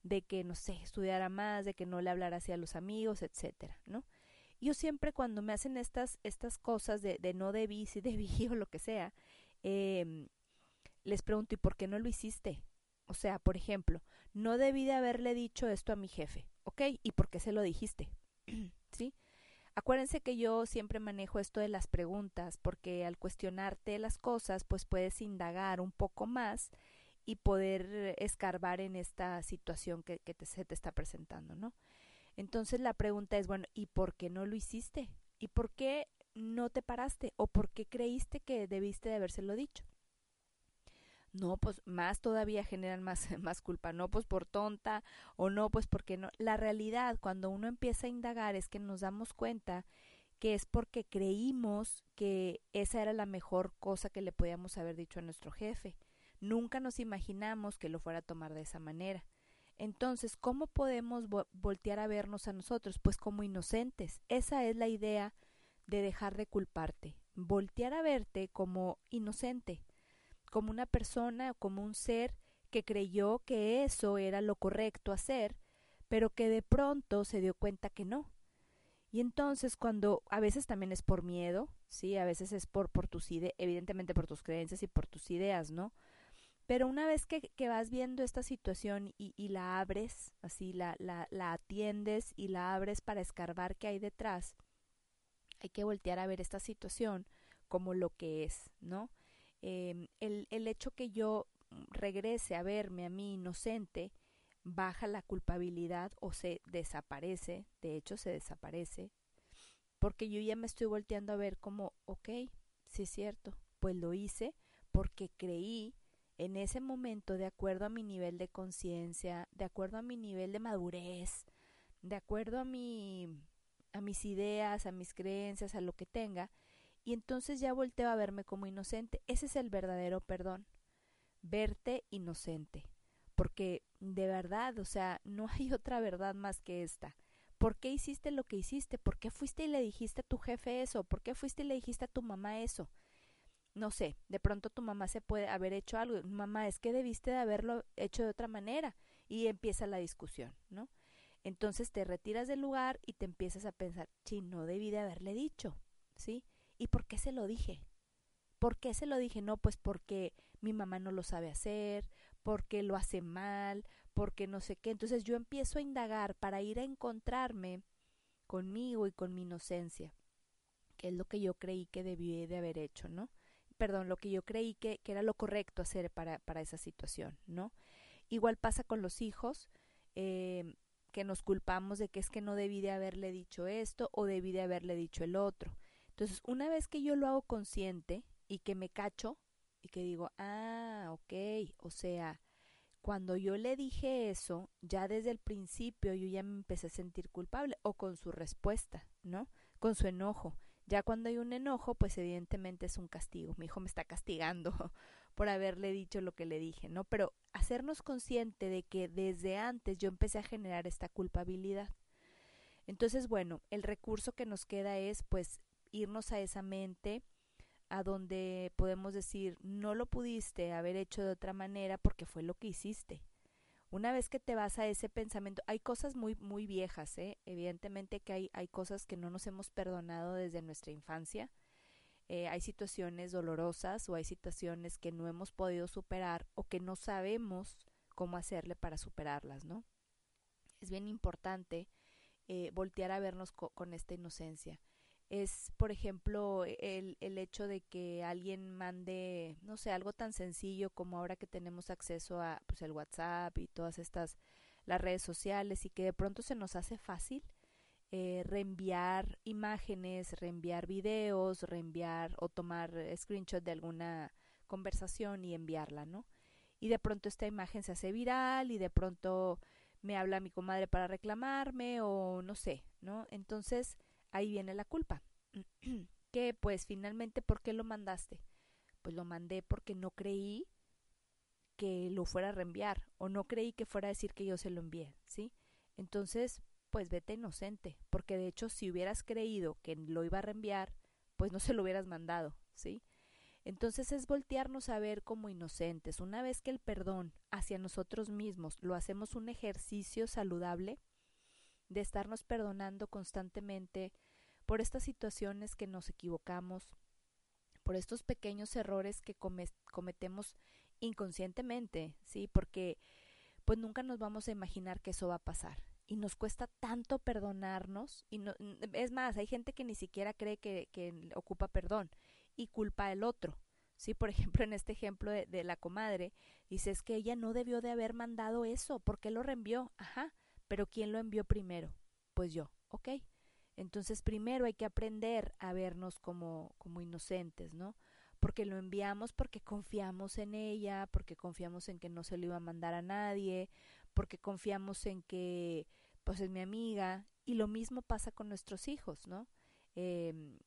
de 0.03 0.22
que, 0.22 0.46
no 0.46 0.56
sé, 0.56 0.80
estudiara 0.81 1.28
más, 1.28 1.66
de 1.66 1.74
que 1.74 1.86
no 1.86 2.00
le 2.00 2.09
hablara 2.09 2.38
así 2.38 2.53
a 2.53 2.58
los 2.58 2.78
amigos, 2.78 3.22
etcétera, 3.22 3.78
¿no? 3.86 4.06
Yo 4.62 4.74
siempre 4.74 5.12
cuando 5.12 5.42
me 5.42 5.51
hacen 5.51 5.75
estas, 5.75 6.18
estas 6.24 6.57
cosas 6.57 7.01
de, 7.01 7.18
de 7.19 7.33
no 7.33 7.51
debí, 7.51 7.88
si 7.88 8.00
debí 8.00 8.30
o 8.50 8.56
lo 8.56 8.68
que 8.68 8.80
sea, 8.80 9.13
eh, 9.63 10.30
les 11.04 11.22
pregunto, 11.22 11.56
¿y 11.56 11.57
por 11.57 11.75
qué 11.75 11.89
no 11.89 12.00
lo 12.00 12.07
hiciste? 12.07 12.63
O 13.07 13.13
sea, 13.13 13.38
por 13.38 13.57
ejemplo, 13.57 14.01
no 14.33 14.57
debí 14.57 14.86
de 14.86 14.94
haberle 14.94 15.33
dicho 15.33 15.68
esto 15.68 15.92
a 15.92 15.98
mi 15.98 16.07
jefe, 16.07 16.48
¿ok? 16.63 16.83
¿Y 17.04 17.12
por 17.12 17.28
qué 17.28 17.42
se 17.42 17.51
lo 17.51 17.62
dijiste? 17.62 18.10
Acuérdense 19.75 20.22
que 20.22 20.38
yo 20.38 20.66
siempre 20.66 21.00
manejo 21.00 21.38
esto 21.38 21.60
de 21.60 21.68
las 21.68 21.86
preguntas 21.86 22.57
porque 22.57 23.06
al 23.06 23.18
cuestionarte 23.18 24.00
las 24.00 24.18
cosas 24.18 24.63
pues 24.63 24.86
puedes 24.86 25.22
indagar 25.22 25.81
un 25.81 25.92
poco 25.92 26.25
más 26.25 26.72
y 27.25 27.36
poder 27.38 28.16
escarbar 28.18 28.80
en 28.80 28.95
esta 28.95 29.42
situación 29.44 30.01
que, 30.01 30.19
te, 30.19 30.45
se 30.45 30.63
te 30.63 30.74
está 30.74 30.94
presentando, 30.94 31.56
¿no? 31.56 31.74
Entonces 32.38 32.80
la 32.80 32.94
pregunta 32.94 33.38
es, 33.38 33.48
bueno, 33.48 33.66
¿y 33.74 33.88
por 33.88 34.16
qué 34.16 34.30
no 34.30 34.45
lo 34.45 34.56
hiciste? 34.56 35.10
¿Y 35.39 35.50
por 35.50 35.69
qué 35.72 36.07
no 36.36 36.69
te 36.69 36.81
paraste? 36.81 37.33
¿O 37.36 37.48
por 37.48 37.69
qué 37.69 37.86
creíste 37.86 38.39
que 38.39 38.68
debiste 38.68 39.10
de 39.10 39.16
habérselo 39.16 39.56
dicho? 39.56 39.83
No, 41.35 41.57
pues 41.57 41.81
más 41.85 42.19
todavía 42.21 42.63
generan 42.63 43.03
más, 43.03 43.27
más 43.39 43.61
culpa, 43.61 43.93
no, 43.93 44.09
pues 44.09 44.25
por 44.25 44.45
tonta 44.45 45.03
o 45.35 45.49
no, 45.49 45.69
pues 45.69 45.87
porque 45.87 46.17
no. 46.17 46.29
La 46.37 46.57
realidad, 46.57 47.17
cuando 47.19 47.49
uno 47.49 47.67
empieza 47.67 48.07
a 48.07 48.09
indagar, 48.09 48.55
es 48.55 48.67
que 48.67 48.79
nos 48.79 49.01
damos 49.01 49.33
cuenta 49.33 49.85
que 50.39 50.53
es 50.53 50.65
porque 50.65 51.05
creímos 51.05 52.03
que 52.15 52.61
esa 52.73 53.01
era 53.01 53.13
la 53.13 53.25
mejor 53.25 53.73
cosa 53.79 54.09
que 54.09 54.21
le 54.21 54.31
podíamos 54.31 54.77
haber 54.77 54.95
dicho 54.95 55.19
a 55.19 55.23
nuestro 55.23 55.51
jefe. 55.51 55.95
Nunca 56.39 56.79
nos 56.79 56.99
imaginamos 56.99 57.77
que 57.77 57.89
lo 57.89 57.99
fuera 57.99 58.19
a 58.19 58.21
tomar 58.21 58.53
de 58.53 58.61
esa 58.61 58.79
manera. 58.79 59.23
Entonces, 59.77 60.37
¿cómo 60.37 60.67
podemos 60.67 61.25
voltear 61.53 61.99
a 61.99 62.07
vernos 62.07 62.47
a 62.47 62.53
nosotros? 62.53 62.99
Pues 62.99 63.17
como 63.17 63.43
inocentes. 63.43 64.21
Esa 64.29 64.63
es 64.65 64.75
la 64.75 64.87
idea 64.87 65.33
de 65.87 66.01
dejar 66.01 66.35
de 66.35 66.47
culparte. 66.47 67.15
Voltear 67.35 67.93
a 67.93 68.01
verte 68.01 68.47
como 68.49 68.99
inocente, 69.09 69.81
como 70.56 70.72
una 70.72 70.86
persona, 70.86 71.54
como 71.54 71.84
un 71.84 71.94
ser 71.94 72.34
que 72.69 72.86
creyó 72.86 73.40
que 73.40 73.84
eso 73.84 74.18
era 74.18 74.40
lo 74.40 74.56
correcto 74.56 75.12
hacer, 75.12 75.57
pero 76.07 76.30
que 76.30 76.48
de 76.48 76.62
pronto 76.62 77.25
se 77.25 77.42
dio 77.42 77.54
cuenta 77.54 77.90
que 77.90 78.06
no. 78.06 78.31
Y 79.12 79.19
entonces 79.19 79.75
cuando 79.75 80.24
a 80.30 80.40
veces 80.40 80.66
también 80.66 80.94
es 80.94 81.02
por 81.02 81.24
miedo, 81.24 81.68
sí, 81.90 82.16
a 82.16 82.24
veces 82.24 82.54
es 82.54 82.68
por, 82.68 82.88
por 82.88 83.10
tus 83.10 83.34
ideas, 83.34 83.52
evidentemente 83.57 84.13
por 84.13 84.28
tus 84.28 84.44
creencias 84.44 84.81
y 84.81 84.88
por 84.88 85.07
tus 85.07 85.30
ideas, 85.30 85.72
¿no? 85.72 85.92
Pero 86.68 86.88
una 86.88 87.06
vez 87.06 87.25
que, 87.25 87.42
que 87.42 87.68
vas 87.68 87.90
viendo 87.90 88.24
esta 88.24 88.42
situación 88.42 89.13
y, 89.18 89.34
y 89.36 89.50
la 89.50 89.81
abres, 89.81 90.31
así 90.42 90.72
la, 90.72 90.96
la, 91.00 91.28
la 91.31 91.52
atiendes 91.52 92.31
y 92.38 92.48
la 92.48 92.75
abres 92.75 93.02
para 93.02 93.19
escarbar 93.19 93.75
qué 93.75 93.88
hay 93.88 94.00
detrás, 94.00 94.56
hay 95.60 95.68
que 95.68 95.84
voltear 95.84 96.18
a 96.18 96.28
ver 96.28 96.40
esta 96.40 96.62
situación 96.62 97.25
como 97.68 97.94
lo 97.94 98.10
que 98.12 98.46
es, 98.46 98.72
¿no? 98.80 99.10
Eh, 99.67 100.09
el, 100.19 100.47
el 100.51 100.67
hecho 100.67 100.91
que 100.91 101.09
yo 101.09 101.47
regrese 101.89 102.56
a 102.56 102.62
verme 102.62 103.03
a 103.03 103.09
mí 103.09 103.33
inocente, 103.33 104.13
baja 104.63 105.07
la 105.07 105.23
culpabilidad 105.23 106.12
o 106.21 106.33
se 106.33 106.62
desaparece, 106.65 107.65
de 107.81 107.95
hecho 107.95 108.15
se 108.15 108.29
desaparece, 108.29 109.12
porque 109.97 110.29
yo 110.29 110.39
ya 110.39 110.56
me 110.56 110.67
estoy 110.67 110.85
volteando 110.85 111.33
a 111.33 111.38
ver 111.38 111.57
como, 111.57 111.94
ok, 112.06 112.29
sí 112.88 113.03
es 113.03 113.09
cierto, 113.09 113.57
pues 113.79 113.95
lo 113.95 114.13
hice 114.13 114.53
porque 114.91 115.31
creí 115.35 115.95
en 116.38 116.57
ese 116.57 116.79
momento, 116.79 117.33
de 117.33 117.47
acuerdo 117.47 117.85
a 117.85 117.89
mi 117.89 118.03
nivel 118.03 118.38
de 118.38 118.50
conciencia, 118.50 119.47
de 119.51 119.65
acuerdo 119.65 119.97
a 119.97 120.03
mi 120.03 120.15
nivel 120.15 120.51
de 120.51 120.59
madurez, 120.59 121.44
de 122.03 122.15
acuerdo 122.15 122.59
a 122.59 122.65
mi 122.65 123.29
a 123.94 124.01
mis 124.01 124.25
ideas, 124.25 124.85
a 124.85 124.91
mis 124.91 125.13
creencias, 125.13 125.73
a 125.73 125.81
lo 125.81 125.94
que 125.94 126.06
tenga, 126.06 126.51
y 127.06 127.13
entonces 127.13 127.62
ya 127.62 127.72
volteo 127.72 128.10
a 128.10 128.16
verme 128.16 128.44
como 128.44 128.66
inocente. 128.66 129.22
Ese 129.28 129.46
es 129.46 129.56
el 129.56 129.69
verdadero 129.69 130.19
perdón. 130.19 130.68
Verte 131.42 132.04
inocente. 132.10 132.90
Porque 133.36 133.84
de 134.00 134.28
verdad, 134.28 134.78
o 134.80 134.86
sea, 134.86 135.22
no 135.24 135.48
hay 135.54 135.72
otra 135.72 136.02
verdad 136.02 136.36
más 136.36 136.60
que 136.60 136.84
esta. 136.84 137.16
¿Por 137.57 137.78
qué 137.78 137.90
hiciste 137.90 138.31
lo 138.31 138.44
que 138.44 138.57
hiciste? 138.57 138.98
¿Por 138.98 139.18
qué 139.18 139.31
fuiste 139.31 139.63
y 139.63 139.68
le 139.68 139.80
dijiste 139.80 140.22
a 140.22 140.28
tu 140.28 140.38
jefe 140.38 140.81
eso? 140.81 141.06
¿Por 141.06 141.22
qué 141.22 141.34
fuiste 141.34 141.63
y 141.63 141.68
le 141.68 141.75
dijiste 141.75 142.04
a 142.04 142.10
tu 142.10 142.22
mamá 142.22 142.60
eso? 142.60 142.90
no 143.75 143.92
sé, 143.92 144.18
de 144.30 144.40
pronto 144.40 144.69
tu 144.69 144.81
mamá 144.81 145.07
se 145.07 145.22
puede 145.22 145.48
haber 145.48 145.74
hecho 145.74 145.98
algo, 145.98 146.25
mamá, 146.28 146.68
es 146.68 146.80
que 146.80 146.94
debiste 146.94 147.31
de 147.31 147.38
haberlo 147.38 147.84
hecho 147.98 148.24
de 148.24 148.30
otra 148.30 148.48
manera 148.48 148.96
y 149.28 149.48
empieza 149.48 149.86
la 149.86 149.98
discusión, 149.98 150.56
¿no? 150.69 150.90
Entonces 151.44 151.92
te 151.92 152.06
retiras 152.06 152.48
del 152.48 152.62
lugar 152.62 153.00
y 153.06 153.13
te 153.13 153.25
empiezas 153.25 153.66
a 153.66 153.72
pensar, 153.72 154.10
sí, 154.24 154.42
no 154.42 154.66
debí 154.66 154.90
de 154.92 155.00
haberle 155.00 155.34
dicho, 155.34 155.78
¿sí? 156.16 156.44
¿Y 156.77 156.88
por 156.88 157.06
qué 157.06 157.18
se 157.18 157.31
lo 157.31 157.48
dije? 157.48 157.81
¿Por 158.60 158.77
qué 158.77 158.94
se 158.94 159.06
lo 159.06 159.18
dije? 159.18 159.42
No, 159.42 159.57
pues 159.57 159.77
porque 159.77 160.33
mi 160.62 160.74
mamá 160.74 161.00
no 161.00 161.12
lo 161.12 161.24
sabe 161.24 161.50
hacer, 161.50 162.10
porque 162.44 162.83
lo 162.83 162.95
hace 162.95 163.22
mal, 163.22 163.86
porque 164.13 164.48
no 164.48 164.62
sé 164.62 164.75
qué. 164.75 164.92
Entonces 164.92 165.24
yo 165.24 165.36
empiezo 165.36 165.80
a 165.80 165.81
indagar 165.81 166.36
para 166.36 166.62
ir 166.62 166.80
a 166.80 166.83
encontrarme 166.83 167.81
conmigo 168.48 169.07
y 169.07 169.12
con 169.12 169.33
mi 169.33 169.44
inocencia, 169.44 170.13
que 170.98 171.10
es 171.10 171.13
lo 171.13 171.25
que 171.25 171.39
yo 171.42 171.54
creí 171.56 171.88
que 171.88 172.04
debí 172.04 172.45
de 172.45 172.57
haber 172.57 172.78
hecho, 172.78 173.10
¿no? 173.10 173.30
perdón, 173.78 174.10
lo 174.10 174.18
que 174.18 174.30
yo 174.30 174.44
creí 174.44 174.74
que, 174.75 175.00
que 175.00 175.12
era 175.12 175.21
lo 175.21 175.33
correcto 175.33 175.81
hacer 175.81 176.10
para, 176.10 176.39
para, 176.39 176.62
esa 176.62 176.78
situación, 176.78 177.38
¿no? 177.45 177.71
Igual 178.30 178.57
pasa 178.57 178.83
con 178.83 179.01
los 179.01 179.21
hijos, 179.21 179.69
eh, 180.16 180.75
que 181.12 181.24
nos 181.24 181.44
culpamos 181.44 182.00
de 182.00 182.10
que 182.10 182.19
es 182.19 182.30
que 182.30 182.42
no 182.42 182.56
debí 182.56 182.81
de 182.81 182.92
haberle 182.92 183.31
dicho 183.31 183.68
esto 183.68 184.10
o 184.12 184.25
debí 184.25 184.51
de 184.51 184.62
haberle 184.62 184.95
dicho 184.95 185.24
el 185.24 185.36
otro. 185.36 185.75
Entonces, 186.15 186.39
una 186.45 186.69
vez 186.69 186.88
que 186.88 187.01
yo 187.01 187.17
lo 187.17 187.27
hago 187.27 187.41
consciente 187.41 188.23
y 188.47 188.59
que 188.59 188.73
me 188.73 188.88
cacho 188.88 189.38
y 189.81 189.89
que 189.89 190.00
digo, 190.00 190.31
ah, 190.38 191.09
ok, 191.12 191.33
o 191.79 191.89
sea, 191.89 192.39
cuando 193.01 193.35
yo 193.35 193.57
le 193.57 193.75
dije 193.75 194.29
eso, 194.29 194.69
ya 194.79 195.09
desde 195.09 195.29
el 195.29 195.39
principio 195.39 196.13
yo 196.13 196.25
ya 196.29 196.41
me 196.41 196.56
empecé 196.56 196.88
a 196.88 196.89
sentir 196.89 197.29
culpable 197.29 197.75
o 197.81 197.95
con 197.95 198.15
su 198.15 198.31
respuesta, 198.31 199.09
¿no? 199.23 199.50
Con 199.77 199.94
su 199.94 200.07
enojo. 200.07 200.57
Ya 200.85 201.03
cuando 201.03 201.27
hay 201.27 201.38
un 201.38 201.51
enojo, 201.51 201.95
pues 201.95 202.18
evidentemente 202.18 202.85
es 202.85 202.97
un 202.97 203.09
castigo. 203.09 203.53
Mi 203.57 203.65
hijo 203.65 203.81
me 203.81 203.88
está 203.88 204.06
castigando 204.06 204.71
por 205.35 205.50
haberle 205.50 205.91
dicho 205.91 206.21
lo 206.21 206.31
que 206.31 206.45
le 206.45 206.59
dije, 206.59 206.88
¿no? 206.88 207.03
Pero 207.03 207.33
hacernos 207.51 208.01
consciente 208.01 208.69
de 208.69 208.83
que 208.83 209.09
desde 209.09 209.57
antes 209.57 209.97
yo 209.97 210.07
empecé 210.07 210.39
a 210.39 210.44
generar 210.44 210.88
esta 210.88 211.09
culpabilidad. 211.09 211.94
Entonces, 212.88 213.27
bueno, 213.27 213.61
el 213.69 213.83
recurso 213.83 214.31
que 214.31 214.45
nos 214.45 214.65
queda 214.65 214.97
es 214.97 215.23
pues 215.23 215.59
irnos 215.95 216.31
a 216.31 216.39
esa 216.39 216.62
mente 216.62 217.24
a 217.89 218.03
donde 218.03 218.71
podemos 218.75 219.13
decir 219.13 219.57
no 219.62 219.95
lo 219.95 220.06
pudiste 220.06 220.74
haber 220.74 220.95
hecho 220.95 221.24
de 221.24 221.31
otra 221.31 221.53
manera 221.53 221.97
porque 221.97 222.25
fue 222.25 222.44
lo 222.44 222.56
que 222.56 222.68
hiciste. 222.68 223.21
Una 223.92 224.12
vez 224.12 224.27
que 224.27 224.39
te 224.39 224.56
vas 224.56 224.77
a 224.80 224.88
ese 224.88 225.07
pensamiento, 225.07 225.62
hay 225.68 225.80
cosas 225.80 226.15
muy, 226.15 226.36
muy 226.36 226.65
viejas, 226.65 227.18
¿eh? 227.18 227.38
evidentemente 227.45 228.19
que 228.19 228.33
hay, 228.33 228.50
hay 228.53 228.68
cosas 228.68 229.06
que 229.06 229.15
no 229.15 229.30
nos 229.30 229.47
hemos 229.47 229.69
perdonado 229.69 230.33
desde 230.33 230.62
nuestra 230.62 230.92
infancia, 230.92 231.50
eh, 232.27 232.47
hay 232.47 232.59
situaciones 232.59 233.31
dolorosas 233.31 234.09
o 234.09 234.15
hay 234.15 234.24
situaciones 234.24 234.97
que 234.97 235.12
no 235.12 235.27
hemos 235.27 235.51
podido 235.51 235.88
superar 235.88 236.47
o 236.56 236.63
que 236.63 236.80
no 236.80 236.95
sabemos 236.95 237.77
cómo 238.15 238.36
hacerle 238.36 238.75
para 238.75 238.97
superarlas, 238.97 239.63
¿no? 239.63 239.86
Es 240.81 240.89
bien 240.89 241.07
importante 241.07 241.88
eh, 242.47 242.71
voltear 242.74 243.12
a 243.12 243.19
vernos 243.19 243.53
con 243.53 243.94
esta 243.94 244.15
inocencia 244.15 244.80
es, 245.30 245.72
por 245.77 245.92
ejemplo, 245.92 246.66
el, 246.66 247.18
el 247.19 247.38
hecho 247.38 247.68
de 247.68 247.81
que 247.81 248.24
alguien 248.24 248.69
mande, 248.69 249.57
no 249.62 249.77
sé, 249.77 249.92
algo 249.92 250.13
tan 250.13 250.33
sencillo 250.33 250.89
como 250.92 251.18
ahora 251.18 251.36
que 251.36 251.48
tenemos 251.48 251.89
acceso 251.89 252.42
a 252.42 252.62
pues, 252.68 252.81
el 252.81 252.92
WhatsApp 252.92 253.57
y 253.57 253.68
todas 253.68 254.00
estas, 254.00 254.38
las 254.86 255.01
redes 255.01 255.24
sociales 255.24 255.86
y 255.86 255.89
que 255.89 256.04
de 256.06 256.13
pronto 256.13 256.42
se 256.42 256.56
nos 256.56 256.75
hace 256.75 256.98
fácil 256.98 257.44
eh, 258.12 258.44
reenviar 258.45 259.39
imágenes, 259.44 260.39
reenviar 260.39 260.85
videos, 260.88 261.64
reenviar 261.64 262.35
o 262.38 262.49
tomar 262.49 262.94
screenshot 263.18 263.64
de 263.64 263.71
alguna 263.71 264.31
conversación 264.68 265.44
y 265.44 265.54
enviarla, 265.54 266.06
¿no? 266.06 266.26
Y 266.80 266.90
de 266.90 266.99
pronto 266.99 267.30
esta 267.30 267.47
imagen 267.47 267.83
se 267.83 267.94
hace 267.94 268.11
viral 268.11 268.71
y 268.71 268.78
de 268.78 268.90
pronto 268.90 269.59
me 270.02 270.18
habla 270.18 270.40
mi 270.40 270.52
comadre 270.52 270.88
para 270.88 271.07
reclamarme 271.07 271.99
o 272.02 272.42
no 272.44 272.56
sé, 272.56 272.85
¿no? 273.02 273.28
Entonces, 273.31 273.97
ahí 274.35 274.51
viene 274.51 274.73
la 274.73 274.85
culpa. 274.85 275.23
que 276.31 276.54
pues 276.54 276.85
finalmente, 276.85 277.42
¿por 277.42 277.61
qué 277.61 277.73
lo 277.73 277.83
mandaste? 277.83 278.42
Pues 279.01 279.15
lo 279.15 279.23
mandé 279.23 279.61
porque 279.61 279.95
no 279.95 280.11
creí 280.11 280.68
que 281.77 282.09
lo 282.11 282.25
fuera 282.25 282.49
a 282.49 282.51
reenviar 282.51 283.07
o 283.18 283.30
no 283.30 283.45
creí 283.45 283.73
que 283.73 283.85
fuera 283.85 284.07
a 284.07 284.09
decir 284.09 284.33
que 284.33 284.45
yo 284.45 284.57
se 284.57 284.69
lo 284.69 284.81
envié, 284.81 285.15
¿sí? 285.27 285.54
Entonces, 285.97 286.61
pues 286.89 287.09
vete 287.09 287.33
inocente, 287.33 287.97
porque 288.09 288.37
de 288.37 288.47
hecho 288.47 288.69
si 288.69 288.92
hubieras 288.92 289.23
creído 289.23 289.77
que 289.81 289.95
lo 289.95 290.23
iba 290.23 290.39
a 290.39 290.42
reenviar, 290.42 290.94
pues 291.37 291.51
no 291.51 291.59
se 291.59 291.73
lo 291.73 291.83
hubieras 291.83 292.06
mandado, 292.06 292.56
¿sí? 292.73 293.04
Entonces 293.63 294.11
es 294.11 294.27
voltearnos 294.27 294.89
a 294.89 294.99
ver 294.99 295.23
como 295.23 295.49
inocentes. 295.49 296.19
Una 296.19 296.42
vez 296.42 296.61
que 296.61 296.71
el 296.71 296.80
perdón 296.80 297.33
hacia 297.51 297.77
nosotros 297.77 298.30
mismos 298.30 298.77
lo 298.81 298.94
hacemos 298.94 299.35
un 299.35 299.49
ejercicio 299.49 300.27
saludable, 300.27 300.99
de 301.89 302.01
estarnos 302.01 302.44
perdonando 302.44 303.07
constantemente 303.07 304.13
por 304.66 304.81
estas 304.81 305.04
situaciones 305.04 305.76
que 305.76 305.88
nos 305.88 306.10
equivocamos, 306.10 306.90
por 307.84 307.95
estos 307.95 308.24
pequeños 308.24 308.76
errores 308.76 309.22
que 309.22 309.36
cometemos 309.36 310.56
inconscientemente, 311.00 312.16
¿sí? 312.26 312.48
Porque 312.48 312.98
pues 313.66 313.80
nunca 313.80 314.04
nos 314.04 314.19
vamos 314.19 314.48
a 314.48 314.52
imaginar 314.52 315.02
que 315.02 315.12
eso 315.12 315.28
va 315.28 315.36
a 315.36 315.40
pasar. 315.40 315.84
Y 316.07 316.18
nos 316.18 316.36
cuesta 316.36 316.68
tanto 316.80 317.18
perdonarnos. 317.18 318.26
Y 318.30 318.38
no, 318.38 318.54
es 318.94 319.12
más, 319.12 319.38
hay 319.38 319.48
gente 319.48 319.74
que 319.74 319.84
ni 319.84 319.95
siquiera 319.95 320.34
cree 320.34 320.57
que, 320.57 320.88
ocupa 321.36 321.68
perdón 321.68 322.12
y 322.56 322.68
culpa 322.68 323.07
al 323.07 323.24
otro. 323.24 323.57
Sí, 323.98 324.14
por 324.14 324.30
ejemplo, 324.30 324.64
en 324.64 324.74
este 324.74 324.92
ejemplo 324.92 325.31
de, 325.31 325.64
la 325.64 325.76
comadre, 325.76 326.34
dices 326.69 327.02
que 327.02 327.16
ella 327.16 327.36
no 327.36 327.54
debió 327.54 327.81
de 327.81 327.92
haber 327.92 328.14
mandado 328.14 328.66
eso, 328.66 329.00
¿por 329.00 329.19
qué 329.19 329.31
lo 329.31 329.42
reenvió? 329.42 329.92
Ajá, 329.98 330.34
pero 330.68 330.86
¿quién 330.86 331.12
lo 331.12 331.18
envió 331.18 331.44
primero? 331.44 331.94
Pues 332.34 332.54
yo, 332.54 332.69
ok. 332.90 333.10
Entonces 333.77 334.21
primero 334.21 334.65
hay 334.65 334.73
que 334.73 334.85
aprender 334.85 335.53
a 335.59 335.73
vernos 335.73 336.19
como, 336.19 336.75
como 336.77 337.01
inocentes, 337.01 337.73
¿no? 337.73 337.95
porque 338.45 338.65
lo 338.67 338.77
enviamos 338.77 339.33
porque 339.33 339.59
confiamos 339.59 340.37
en 340.37 340.53
ella, 340.53 341.07
porque 341.11 341.35
confiamos 341.35 341.89
en 341.89 341.97
que 341.97 342.09
no 342.09 342.23
se 342.23 342.37
lo 342.37 342.45
iba 342.45 342.57
a 342.57 342.59
mandar 342.59 342.94
a 342.94 343.01
nadie, 343.01 343.69
porque 344.13 344.37
confiamos 344.37 345.03
en 345.07 345.23
que 345.23 345.87
pues 346.23 346.39
es 346.39 346.51
mi 346.51 346.61
amiga 346.61 347.25
y 347.44 347.55
lo 347.55 347.67
mismo 347.67 348.03
pasa 348.03 348.31
con 348.31 348.47
nuestros 348.47 348.87
hijos, 348.87 349.25
¿no? 349.25 349.47
Eh, 349.95 350.59